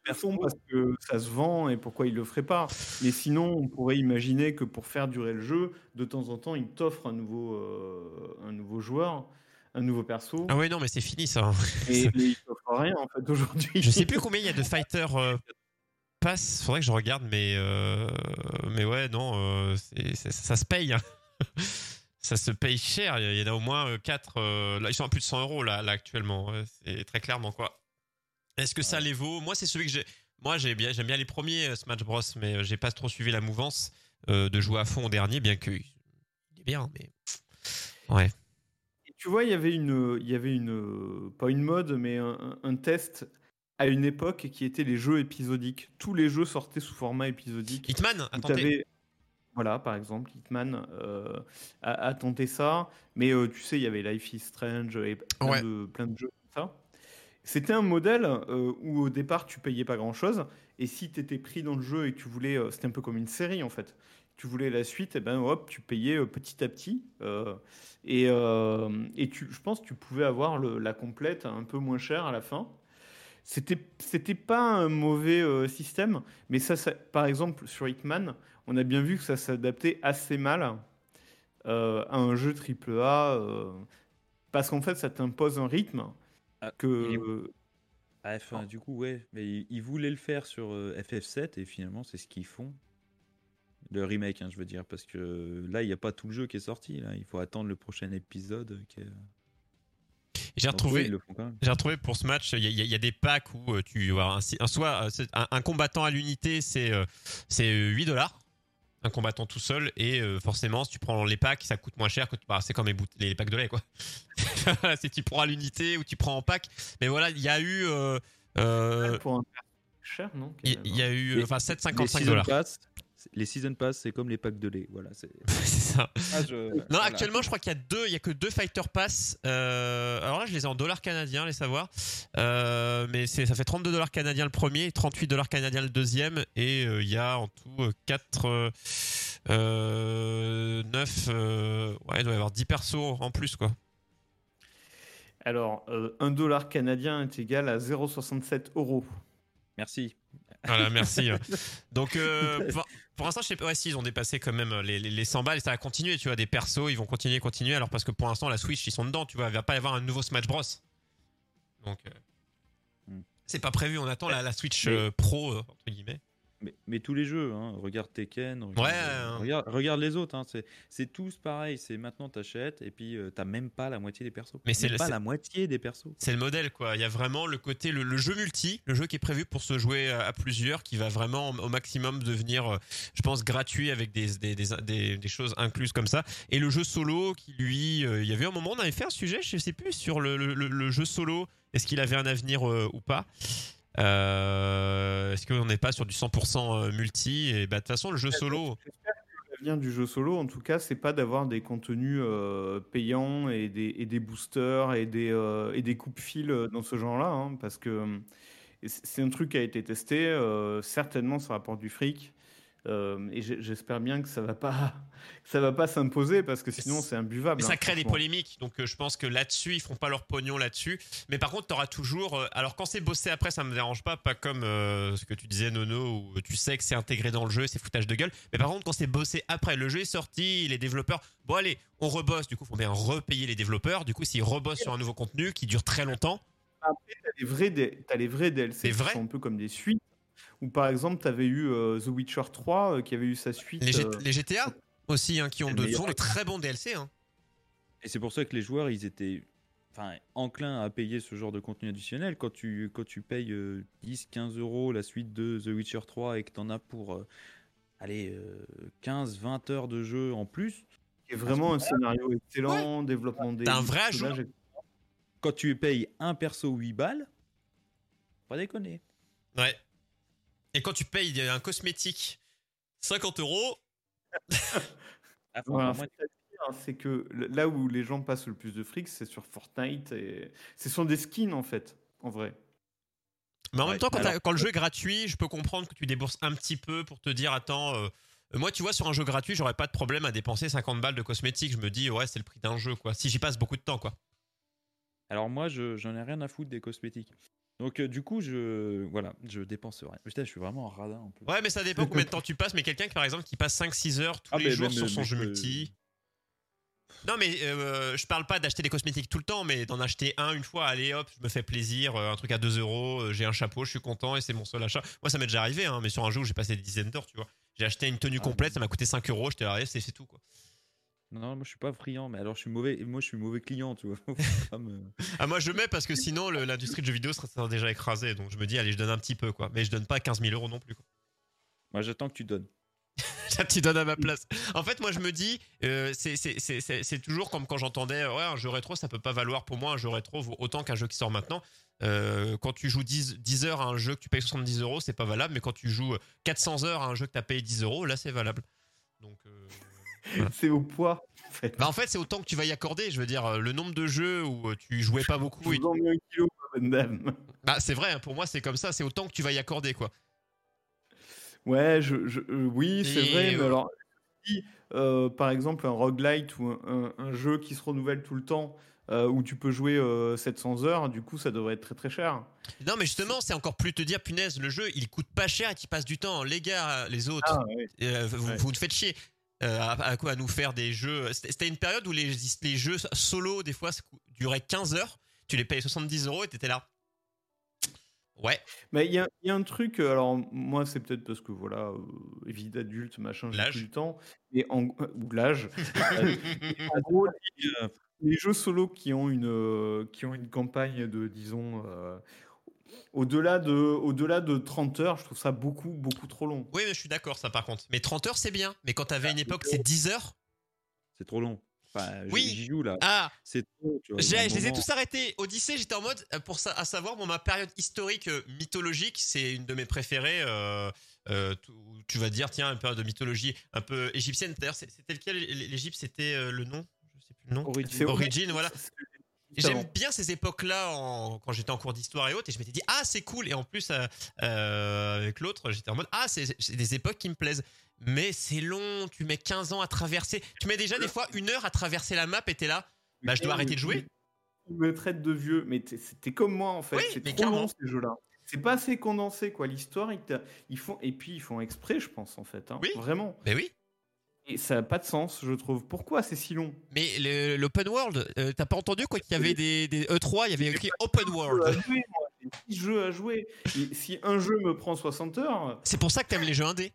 [0.09, 2.67] ils font parce que ça se vend et pourquoi ils le feraient pas.
[3.03, 6.55] Mais sinon, on pourrait imaginer que pour faire durer le jeu, de temps en temps,
[6.55, 9.27] ils t'offrent un nouveau, euh, un nouveau joueur,
[9.75, 10.47] un nouveau perso.
[10.51, 11.53] Ah ouais, non, mais c'est fini ça.
[11.89, 12.11] Et,
[12.47, 13.83] t'offrent rien en fait aujourd'hui.
[13.83, 15.37] Je sais plus combien il y a de fighters euh,
[16.21, 16.63] pass.
[16.65, 18.09] Faudrait que je regarde, mais euh,
[18.71, 20.93] mais ouais, non, euh, c'est- c'est- ça se paye.
[20.93, 21.01] hein.
[22.19, 23.19] ça se paye cher.
[23.19, 24.41] Il y en a au moins 4
[24.81, 26.53] là, ils sont à plus de 100 euros là, là actuellement.
[26.85, 27.82] C'est très clairement quoi.
[28.57, 29.41] Est-ce que ça les vaut?
[29.41, 30.05] Moi, c'est celui que j'ai.
[30.43, 33.31] Moi, bien, j'aime bien les premiers euh, Smash Bros, mais euh, j'ai pas trop suivi
[33.31, 33.93] la mouvance
[34.29, 37.11] euh, de jouer à fond au dernier, bien que il est bien, mais
[38.09, 38.31] ouais.
[39.07, 42.19] Et Tu vois, il y avait une, il y avait une, pas une mode, mais
[42.19, 43.27] un, test
[43.79, 45.91] à une époque qui était les jeux épisodiques.
[45.99, 47.89] Tous les jeux sortaient sous format épisodique.
[47.89, 48.85] Hitman, attendez.
[49.55, 51.39] Voilà, par exemple, Hitman euh,
[51.83, 55.17] a, a tenté ça, mais euh, tu sais, il y avait Life is Strange et
[55.17, 55.63] plein, Ouais.
[55.63, 56.75] de, plein de jeux comme ça.
[57.45, 60.47] C'était un modèle euh, où au départ tu payais pas grand chose,
[60.79, 62.57] et si tu étais pris dans le jeu et que tu voulais.
[62.57, 63.97] euh, C'était un peu comme une série en fait.
[64.37, 67.05] tu voulais la suite, et ben hop, tu payais euh, petit à petit.
[68.05, 72.41] et je pense que tu pouvais avoir la complète un peu moins cher à la
[72.41, 72.69] fin.
[73.45, 76.77] C'était c'était pas un mauvais système, mais ça,
[77.13, 78.35] par exemple, sur Hitman,
[78.67, 80.63] on a bien vu que ça s'adaptait assez mal
[81.65, 83.73] à un jeu AAA, euh,
[84.53, 86.05] parce qu'en fait, ça t'impose un rythme
[86.63, 87.51] Ah, que.
[88.25, 91.65] Ah, enfin, du coup, ouais, mais ils, ils voulaient le faire sur euh, FF7 et
[91.65, 92.73] finalement, c'est ce qu'ils font.
[93.91, 96.33] Le remake, hein, je veux dire, parce que là, il n'y a pas tout le
[96.33, 96.99] jeu qui est sorti.
[97.01, 97.15] Là.
[97.17, 98.71] Il faut attendre le prochain épisode.
[98.71, 99.07] euh, Qui est...
[100.57, 101.11] J'ai oui, retrouvé.
[101.63, 104.13] J'ai retrouvé pour ce match, il y, a- y y des packs où euh, tu
[104.13, 107.05] un, un- soit euh, un, un combattant à l'unité, c'est euh,
[107.49, 108.39] c'est 8 dollars.
[109.05, 112.09] Un combattant tout seul et euh, forcément si tu prends les packs ça coûte moins
[112.09, 113.81] cher que bah, c'est comme les, les packs de lait quoi.
[115.01, 116.67] Si tu prends à l'unité ou tu prends en pack.
[117.01, 118.21] Mais voilà il y a eu euh,
[118.59, 119.43] euh, pour un
[120.03, 120.55] cher, non?
[120.63, 121.07] il y hein.
[121.07, 122.47] a eu enfin Les 7,55 season dollars.
[123.35, 124.87] Les season pass, c'est comme les packs de lait.
[124.91, 125.31] Voilà, c'est.
[125.49, 126.11] Ça.
[126.35, 127.05] Ah, je- Non, voilà.
[127.07, 129.39] actuellement, je crois qu'il y a deux, il y a que deux fighter pass.
[129.47, 131.89] Euh, alors là, je les ai en dollars canadiens, les savoir.
[132.39, 136.45] Euh, mais c'est, ça fait 32 dollars canadiens le premier, 38 dollars canadiens le deuxième,
[136.57, 138.71] et euh, il y a en tout 4,
[139.51, 143.73] euh, 9, euh, ouais, il doit y avoir 10 persos en plus, quoi.
[145.45, 149.05] Alors, euh, un dollar canadien est égal à 0,67 euros.
[149.77, 150.15] Merci.
[150.65, 151.31] Voilà, merci.
[151.93, 152.87] Donc, euh, pour,
[153.17, 155.25] pour l'instant, je sais pas, ouais, si, ils ont dépassé quand même les, les, les
[155.25, 157.91] 100 balles et ça va continuer, tu vois, des persos, ils vont continuer, continuer, alors
[157.91, 159.77] parce que pour l'instant, la Switch, ils sont dedans, tu vois, il va pas y
[159.77, 160.63] avoir un nouveau Smash Bros.
[161.85, 162.11] Donc, euh,
[163.09, 163.23] Hmm.
[163.47, 166.21] c'est pas prévu, on attend la, la Switch euh, Pro, euh, entre guillemets.
[166.63, 170.37] Mais, mais tous les jeux, hein, regarde Tekken, regarde, Ouais, euh, regarde, regarde les autres,
[170.37, 170.45] hein,
[170.89, 171.77] c'est, tous pareil.
[171.77, 174.57] C'est maintenant t'achètes et puis euh, t'as même pas la moitié des persos.
[174.65, 176.13] Mais c'est pas la moitié des persos.
[176.19, 176.95] C'est le modèle, quoi.
[176.95, 179.45] Il y a vraiment le côté, le, le jeu multi, le jeu qui est prévu
[179.45, 182.79] pour se jouer à, à plusieurs, qui va vraiment au maximum devenir, euh,
[183.15, 186.23] je pense, gratuit avec des, des, des, des- des choses incluses comme ça.
[186.51, 189.05] Et le jeu solo, qui lui, euh, il y avait un moment, on avait fait
[189.07, 192.17] un sujet, je sais plus, sur le, le- le- le jeu solo, est-ce qu'il avait
[192.17, 193.27] un avenir euh, ou pas?
[193.99, 197.51] Euh, Est-ce qu'on n'est pas sur du 100% multi?
[197.55, 198.77] Et bah, de toute façon, le jeu solo,
[199.53, 203.69] L'avenir du jeu solo, en tout cas, c'est pas d'avoir des contenus euh, payants et
[203.69, 207.57] des, et des boosters et des, euh, et des coupes-fils euh, dans ce genre-là, hein,
[207.61, 208.19] parce que euh,
[208.87, 210.27] c'est un truc qui a été testé.
[210.27, 212.33] euh, certainement, ça rapporte du fric.
[212.89, 214.95] Euh, et j'espère bien que ça va pas,
[215.45, 217.63] ça va pas s'imposer parce que sinon c'est imbuvable.
[217.63, 220.09] Mais ça hein, crée des polémiques, donc euh, je pense que là-dessus, ils feront pas
[220.09, 221.01] leur pognon là-dessus.
[221.29, 222.41] Mais par contre, tu auras toujours.
[222.41, 225.47] euh, alors, quand c'est bossé après, ça me dérange pas, pas comme ce que tu
[225.47, 228.33] disais, Nono, où tu sais que c'est intégré dans le jeu, c'est foutage de gueule.
[228.53, 231.21] Mais par contre, quand c'est bossé après, le jeu est sorti, les développeurs.
[231.47, 234.05] Bon, allez, on rebosse, du coup, faut bien repayer les développeurs.
[234.05, 236.41] Du coup, s'ils rebossent sur un nouveau contenu qui dure très longtemps,
[236.81, 240.03] Après, t'as les vrais, t'as les vrais DLC qui sont un peu comme des suites.
[240.61, 243.53] Ou par exemple, tu avais eu euh, The Witcher 3 euh, qui avait eu sa
[243.53, 243.83] suite.
[243.85, 244.73] les, G- euh, les GTA
[245.09, 246.95] aussi, hein, qui ont c'est de, sont de très bons DLC.
[246.95, 247.11] Hein.
[248.03, 249.43] Et c'est pour ça que les joueurs, ils étaient
[249.93, 252.37] enfin, enclins à payer ce genre de contenu additionnel.
[252.37, 256.39] Quand tu, quand tu payes euh, 10, 15 euros la suite de The Witcher 3
[256.39, 257.27] et que tu en as pour euh,
[258.01, 258.67] allez, euh,
[259.03, 260.85] 15, 20 heures de jeu en plus,
[261.29, 264.27] qui est vraiment un scénario excellent, développement des T'as un vrai ajout.
[265.41, 267.27] quand tu payes un perso 8 balles,
[268.49, 269.01] pas déconner.
[269.57, 269.75] Ouais.
[270.75, 272.41] Et quand tu payes un cosmétique
[273.03, 273.79] 50 euros,
[275.55, 276.29] Ah, Voilà, c'est-à-dire,
[276.67, 280.13] hein, c'est que là où les gens passent le plus de fric, c'est sur Fortnite.
[280.13, 280.51] Et...
[280.77, 282.55] Ce sont des skins, en fait, en vrai.
[283.75, 285.49] Mais en Ouais, même temps, quand, alors- t'as- quand le jeu est gratuit, je peux
[285.49, 287.95] comprendre que tu débourses un petit peu pour te dire attends.
[287.97, 288.09] euh,
[288.55, 291.15] moi, tu vois, sur un jeu gratuit, j'aurais pas de problème à dépenser 50 balles
[291.15, 291.73] de cosmétiques.
[291.73, 293.13] Je me dis, ouais, c'est le prix d'un jeu, quoi.
[293.13, 294.15] Si j'y passe beaucoup de temps, quoi.
[295.29, 297.33] Alors moi, je, j'en ai rien à foutre des cosmétiques.
[297.83, 300.17] Donc euh, du coup, je voilà, je dépense rien.
[300.23, 301.45] Putain, je suis vraiment un radin en plus.
[301.47, 302.75] Ouais, mais ça dépend combien de temps tu passes.
[302.75, 305.11] Mais quelqu'un, qui, par exemple, qui passe 5-6 heures tous Ah, les jours même, sur
[305.11, 305.93] son jeu je- multi.
[307.27, 310.33] Non, mais euh, je parle pas d'acheter des cosmétiques tout le temps, mais d'en acheter
[310.39, 310.87] un une fois.
[310.87, 312.17] Allez, hop, je me fais plaisir.
[312.17, 314.53] euh, un truc à 2 euros, euh, j'ai un chapeau, je suis content et c'est
[314.53, 315.03] mon seul achat.
[315.23, 317.11] Moi, ça m'est déjà arrivé, hein, mais sur un jeu où j'ai passé des dizaines
[317.11, 317.47] d'heures, tu vois.
[317.79, 320.27] J'ai acheté une tenue Ah, complète, ça m'a coûté 5 euros, j'étais c'est c'est tout,
[320.27, 320.41] quoi.
[321.33, 322.97] Non, moi je suis pas friand, mais alors je suis mauvais.
[323.05, 324.17] Moi je suis mauvais client, tu vois.
[324.79, 325.03] Me-
[325.39, 328.35] Ah, moi, je mets parce que sinon, le- l'industrie de jeux vidéo serait déjà écrasée.
[328.35, 329.71] Donc, je me dis, allez, je donne un petit peu, quoi.
[329.75, 331.05] Mais je donne pas 15 000 euros non plus, quoi.
[331.93, 332.67] Moi j'attends que tu donnes.
[333.69, 334.47] Tu donnes à ma place.
[334.75, 337.77] En fait, moi, je me dis, euh, c'est- c'est c'est- c'est- c'est toujours comme quand
[337.77, 340.57] j'entendais, ouais, un jeu rétro, ça peut pas valoir pour moi, un jeu rétro vaut
[340.59, 341.63] autant qu'un jeu qui sort maintenant.
[342.03, 345.01] Euh, quand tu joues 10, 10 heures à un jeu que tu payes 70 euros,
[345.01, 345.53] c'est pas valable.
[345.55, 348.07] Mais quand tu joues 400 heures à un jeu que tu as payé 10 euros,
[348.07, 348.63] là, c'est valable.
[349.21, 349.69] Donc, euh,
[350.53, 351.77] C'est au poids, en fait.
[351.79, 353.11] bah, en fait, c'est autant que tu vas y accorder.
[353.11, 355.63] Je veux dire, euh, le nombre de jeux où euh, tu jouais pas beaucoup.
[355.71, 357.33] Je et vous en mets un kilo, dame.
[357.65, 358.91] Bah, c'est vrai, hein, pour moi, c'est comme ça.
[358.93, 360.11] C'est autant que tu vas y accorder, quoi.
[361.65, 363.89] Ouais, je, je- euh, oui, c'est vrai, mais alors,
[364.95, 366.81] euh, par exemple, un roguelite ou un,
[367.19, 368.77] un- un jeu qui se renouvelle tout le temps,
[369.11, 372.11] euh, où tu peux jouer euh, 700 heures, du coup, ça devrait être très très
[372.11, 372.43] cher.
[372.87, 375.71] Non, mais justement, c'est encore plus te dire, punaise, le jeu, il coûte pas cher
[375.71, 376.43] et tu passes du temps.
[376.43, 377.89] Les gars, les autres, ouais.
[378.03, 378.57] euh, vous, Ouais.
[378.57, 379.15] vous nous faites chier.
[379.63, 382.33] Euh, à, à quoi à nous faire des jeux C'était une période où les,
[382.63, 383.91] les jeux solo, des fois,
[384.29, 385.19] duraient 15 heures.
[385.49, 386.89] Tu les payais 70 euros et t'étais là.
[388.43, 388.59] Ouais,
[388.91, 391.41] Mais il y a, il y a un truc, euh, alors moi c'est peut-être parce
[391.41, 391.99] que voilà, euh,
[392.47, 394.19] vie d'adulte, machin, j'ai plus le temps,
[394.53, 395.69] et en, ou l'âge.
[396.19, 396.35] Euh,
[396.97, 397.89] en gros, les, euh,
[398.21, 402.19] les jeux solo qui ont une, euh, qui ont une campagne de, disons, euh,
[403.13, 406.67] au-delà de, au-delà de 30 heures, je trouve ça beaucoup, beaucoup trop long.
[406.73, 407.85] oui, mais je suis d'accord, ça par contre.
[407.91, 408.75] Mais 30 heures, c'est bien.
[408.85, 410.37] Mais quand t'avais une époque, c'est 10 heures.
[411.19, 411.61] C'est trop long.
[411.95, 412.49] Enfin, Oui.
[412.49, 412.97] j'y joue là.
[413.03, 415.35] Ah, C'est je les ai tous arrêtés.
[415.37, 419.19] Odyssée, j'étais en mode, euh, pour ça, à savoir, bon, ma période historique euh, mythologique,
[419.21, 420.41] c'est une de mes préférées.
[420.43, 420.91] euh,
[421.29, 421.55] euh,
[422.09, 424.55] tu- vas dire, tiens, une période de mythologie un peu égyptienne.
[424.59, 425.37] D'ailleurs, c'était lequel?
[425.37, 426.87] L'Égypte, c'était le nom?
[427.21, 427.69] Je sais plus le nom.
[427.69, 428.07] Origin.
[428.07, 428.71] Origin, voilà.
[429.57, 432.73] J'aime bien ces époques-là en- quand j'étais en cours d'histoire et autres, et je m'étais
[432.73, 433.49] dit ah c'est cool.
[433.49, 434.07] Et en plus euh,
[434.43, 437.63] euh, avec l'autre, j'étais en mode ah c'est des époques qui me plaisent.
[438.05, 440.43] Mais c'est long, tu mets 15 ans à traverser.
[440.61, 442.87] Tu mets déjà des fois une heure à traverser la map et t'es là.
[443.23, 444.07] Bah, je dois arrêter de jouer.
[444.67, 446.97] Tu me traites de vieux, mais t'es- c'était comme moi en fait.
[446.97, 448.15] Oui, c'est trop long ces jeux-là.
[448.45, 449.67] C'est pas assez condensé quoi.
[449.69, 452.71] L'histoire, ils, t'a- ils font et puis ils font exprès, je pense en fait.
[452.73, 452.81] hein.
[452.83, 452.91] Oui.
[452.97, 453.37] Vraiment.
[453.47, 453.71] Mais oui.
[454.47, 455.85] Et ça n'a pas de sens, je trouve.
[455.85, 456.75] Pourquoi c'est si long?
[456.95, 460.47] Mais le- l'open world, euh, t'as pas entendu quoi qu'il y avait des, des E3,
[460.49, 461.63] il y avait écrit open world.
[461.73, 462.29] jouer, moi.
[462.41, 463.47] J'ai six jeux à jouer.
[463.79, 466.65] Et si un jeu me prend 60 heures, C'est pour ça que t'aimes les jeux
[466.65, 466.93] indés,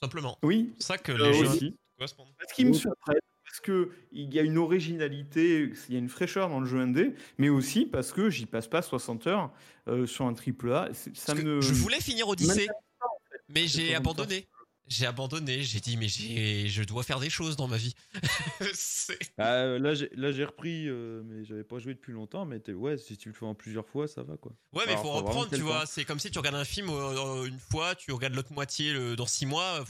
[0.00, 0.38] simplement.
[0.42, 0.70] oui.
[0.70, 1.76] C'est pour ça que Euh, les jeux aussi.
[1.98, 2.28] correspondent.
[2.38, 6.08] Parce qu'ils me surprennent, parce que il y a une originalité, il y a une
[6.08, 9.50] fraîcheur dans le jeu indé, mais aussi parce que j'y passe pas 60 heures
[9.88, 10.88] euh, sur un triple A.
[11.14, 11.60] Ça me.
[11.60, 12.68] Je voulais finir Odyssée,
[13.48, 14.46] mais j'ai abandonné.
[14.88, 17.94] J'ai abandonné, j'ai dit mais j'ai, je dois faire des choses dans ma vie.
[19.38, 22.44] Ah, euh, là, j'ai là, j'ai repris, euh, mais j'avais pas joué depuis longtemps.
[22.46, 24.52] Mais t'es- ouais, si tu le fais en plusieurs fois, ça va quoi.
[24.72, 25.86] Ouais, mais Alors, faut reprendre, tu vois.
[25.86, 29.14] C'est comme si tu regardes un film euh, une fois, tu regardes l'autre moitié le-
[29.16, 29.84] dans six mois.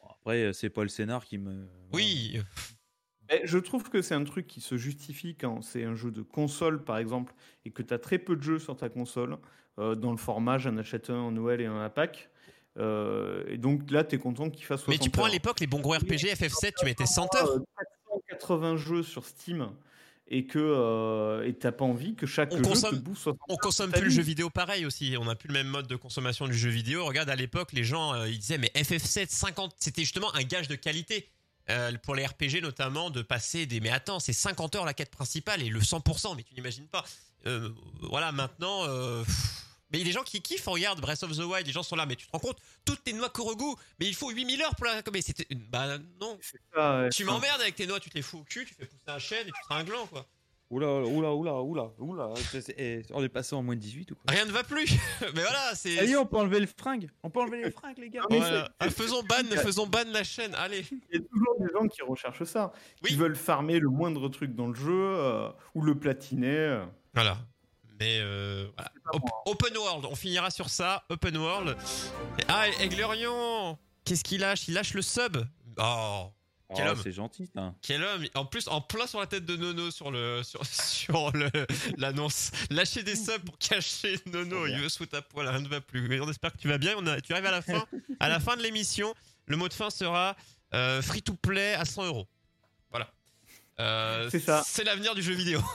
[0.00, 1.66] Bon, Après, euh, c'est pas le scénar qui me.
[1.92, 2.40] Oui,
[3.30, 6.22] Mais je trouve que c'est un truc qui se justifie quand c'est un jeu de
[6.22, 7.34] console, par exemple,
[7.64, 9.38] et que tu as très peu de jeux sur ta console,
[9.78, 12.30] euh, dans le format j'en achète un en Noël et un à Pâques.
[12.78, 15.60] Euh, et donc là, tu es content qu'il fasse 60 mais tu prends à l'époque
[15.60, 17.50] les bons gros RPG FF7, tu mettais 100 heures.
[17.50, 17.60] Euh,
[18.28, 19.70] 480 jeux sur Steam
[20.28, 23.38] et que euh, et t'as pas envie que chaque On jeu consomme- te bouffe 60
[23.48, 25.14] On consomme plus le jeu vidéo pareil aussi.
[25.20, 27.04] On n'a plus le même mode de consommation du jeu vidéo.
[27.04, 30.68] Regarde, à l'époque, les gens euh, ils disaient mais FF7 50, c'était justement un gage
[30.68, 31.28] de qualité.
[31.68, 35.10] Euh, pour les RPG notamment de passer des mais attends c'est 50 heures la quête
[35.10, 37.04] principale et le 100% mais tu n'imagines pas
[37.46, 37.70] Euh,
[38.02, 39.65] voilà maintenant euh, pff.
[39.96, 41.82] Mais il y a des gens qui kiffent regarde Breath of the Wild les gens
[41.82, 43.64] sont là mais tu te rends compte toutes tes noix Korogu
[43.98, 47.08] mais il faut 8000 heures pour la mais c'était bah non C'est ça, ouais.
[47.08, 49.18] tu m'emmerdes avec tes noix tu te les fous au cul tu fais pousser un
[49.18, 50.26] chêne et tu seras un gland quoi
[50.68, 52.34] Oula, oula, oula, oula, oula.
[52.76, 54.90] eh, on est passé en moins de 18 ou quoi rien ne va plus
[55.20, 57.08] mais voilà c'est Allez, on peut enlever le fringue.
[57.22, 58.22] On peut enlever les fringues, les gars.
[58.30, 58.68] Mais Voilà.
[58.80, 60.56] Ah, faisons ban, faisons ban la chaîne.
[60.56, 60.84] Allez.
[60.90, 62.72] Il y a toujours des gens qui recherchent ça,
[63.04, 63.10] Oui.
[63.10, 66.48] qui veulent farmer le moindre truc dans le jeu euh, ou le platiner.
[66.56, 66.84] euh.
[67.14, 67.38] Voilà.
[67.98, 68.90] Mais euh, voilà.
[69.12, 69.42] Moi.
[69.46, 71.04] open world, on finira sur ça.
[71.08, 71.76] Open world.
[72.48, 74.68] Ah, Aiglerion Qu'est-ce qu'il lâche?
[74.68, 75.38] Il lâche le sub.
[75.78, 76.30] Oh,
[76.74, 77.00] Quel Oh, homme.
[77.02, 77.74] C'est gentil, ça.
[77.82, 81.30] quel homme En plus, en plein sur la tête de Nono sur le sur, sur
[81.32, 81.50] le
[81.96, 82.50] l'annonce.
[82.70, 84.66] Lâcher des subs pour cacher Nono.
[84.66, 86.08] Il veut foutre à poil, rien ne va plus.
[86.08, 86.94] Mais on espère que tu vas bien.
[86.98, 87.84] On a, tu arrives à la fin.
[88.20, 89.14] À la fin de l'émission,
[89.46, 90.36] le mot de fin sera
[90.74, 92.26] euh, free to play à 100 euros.
[92.90, 93.12] Voilà.
[93.78, 94.62] Euh, C'est ça.
[94.66, 95.60] C'est l'avenir du jeu vidéo.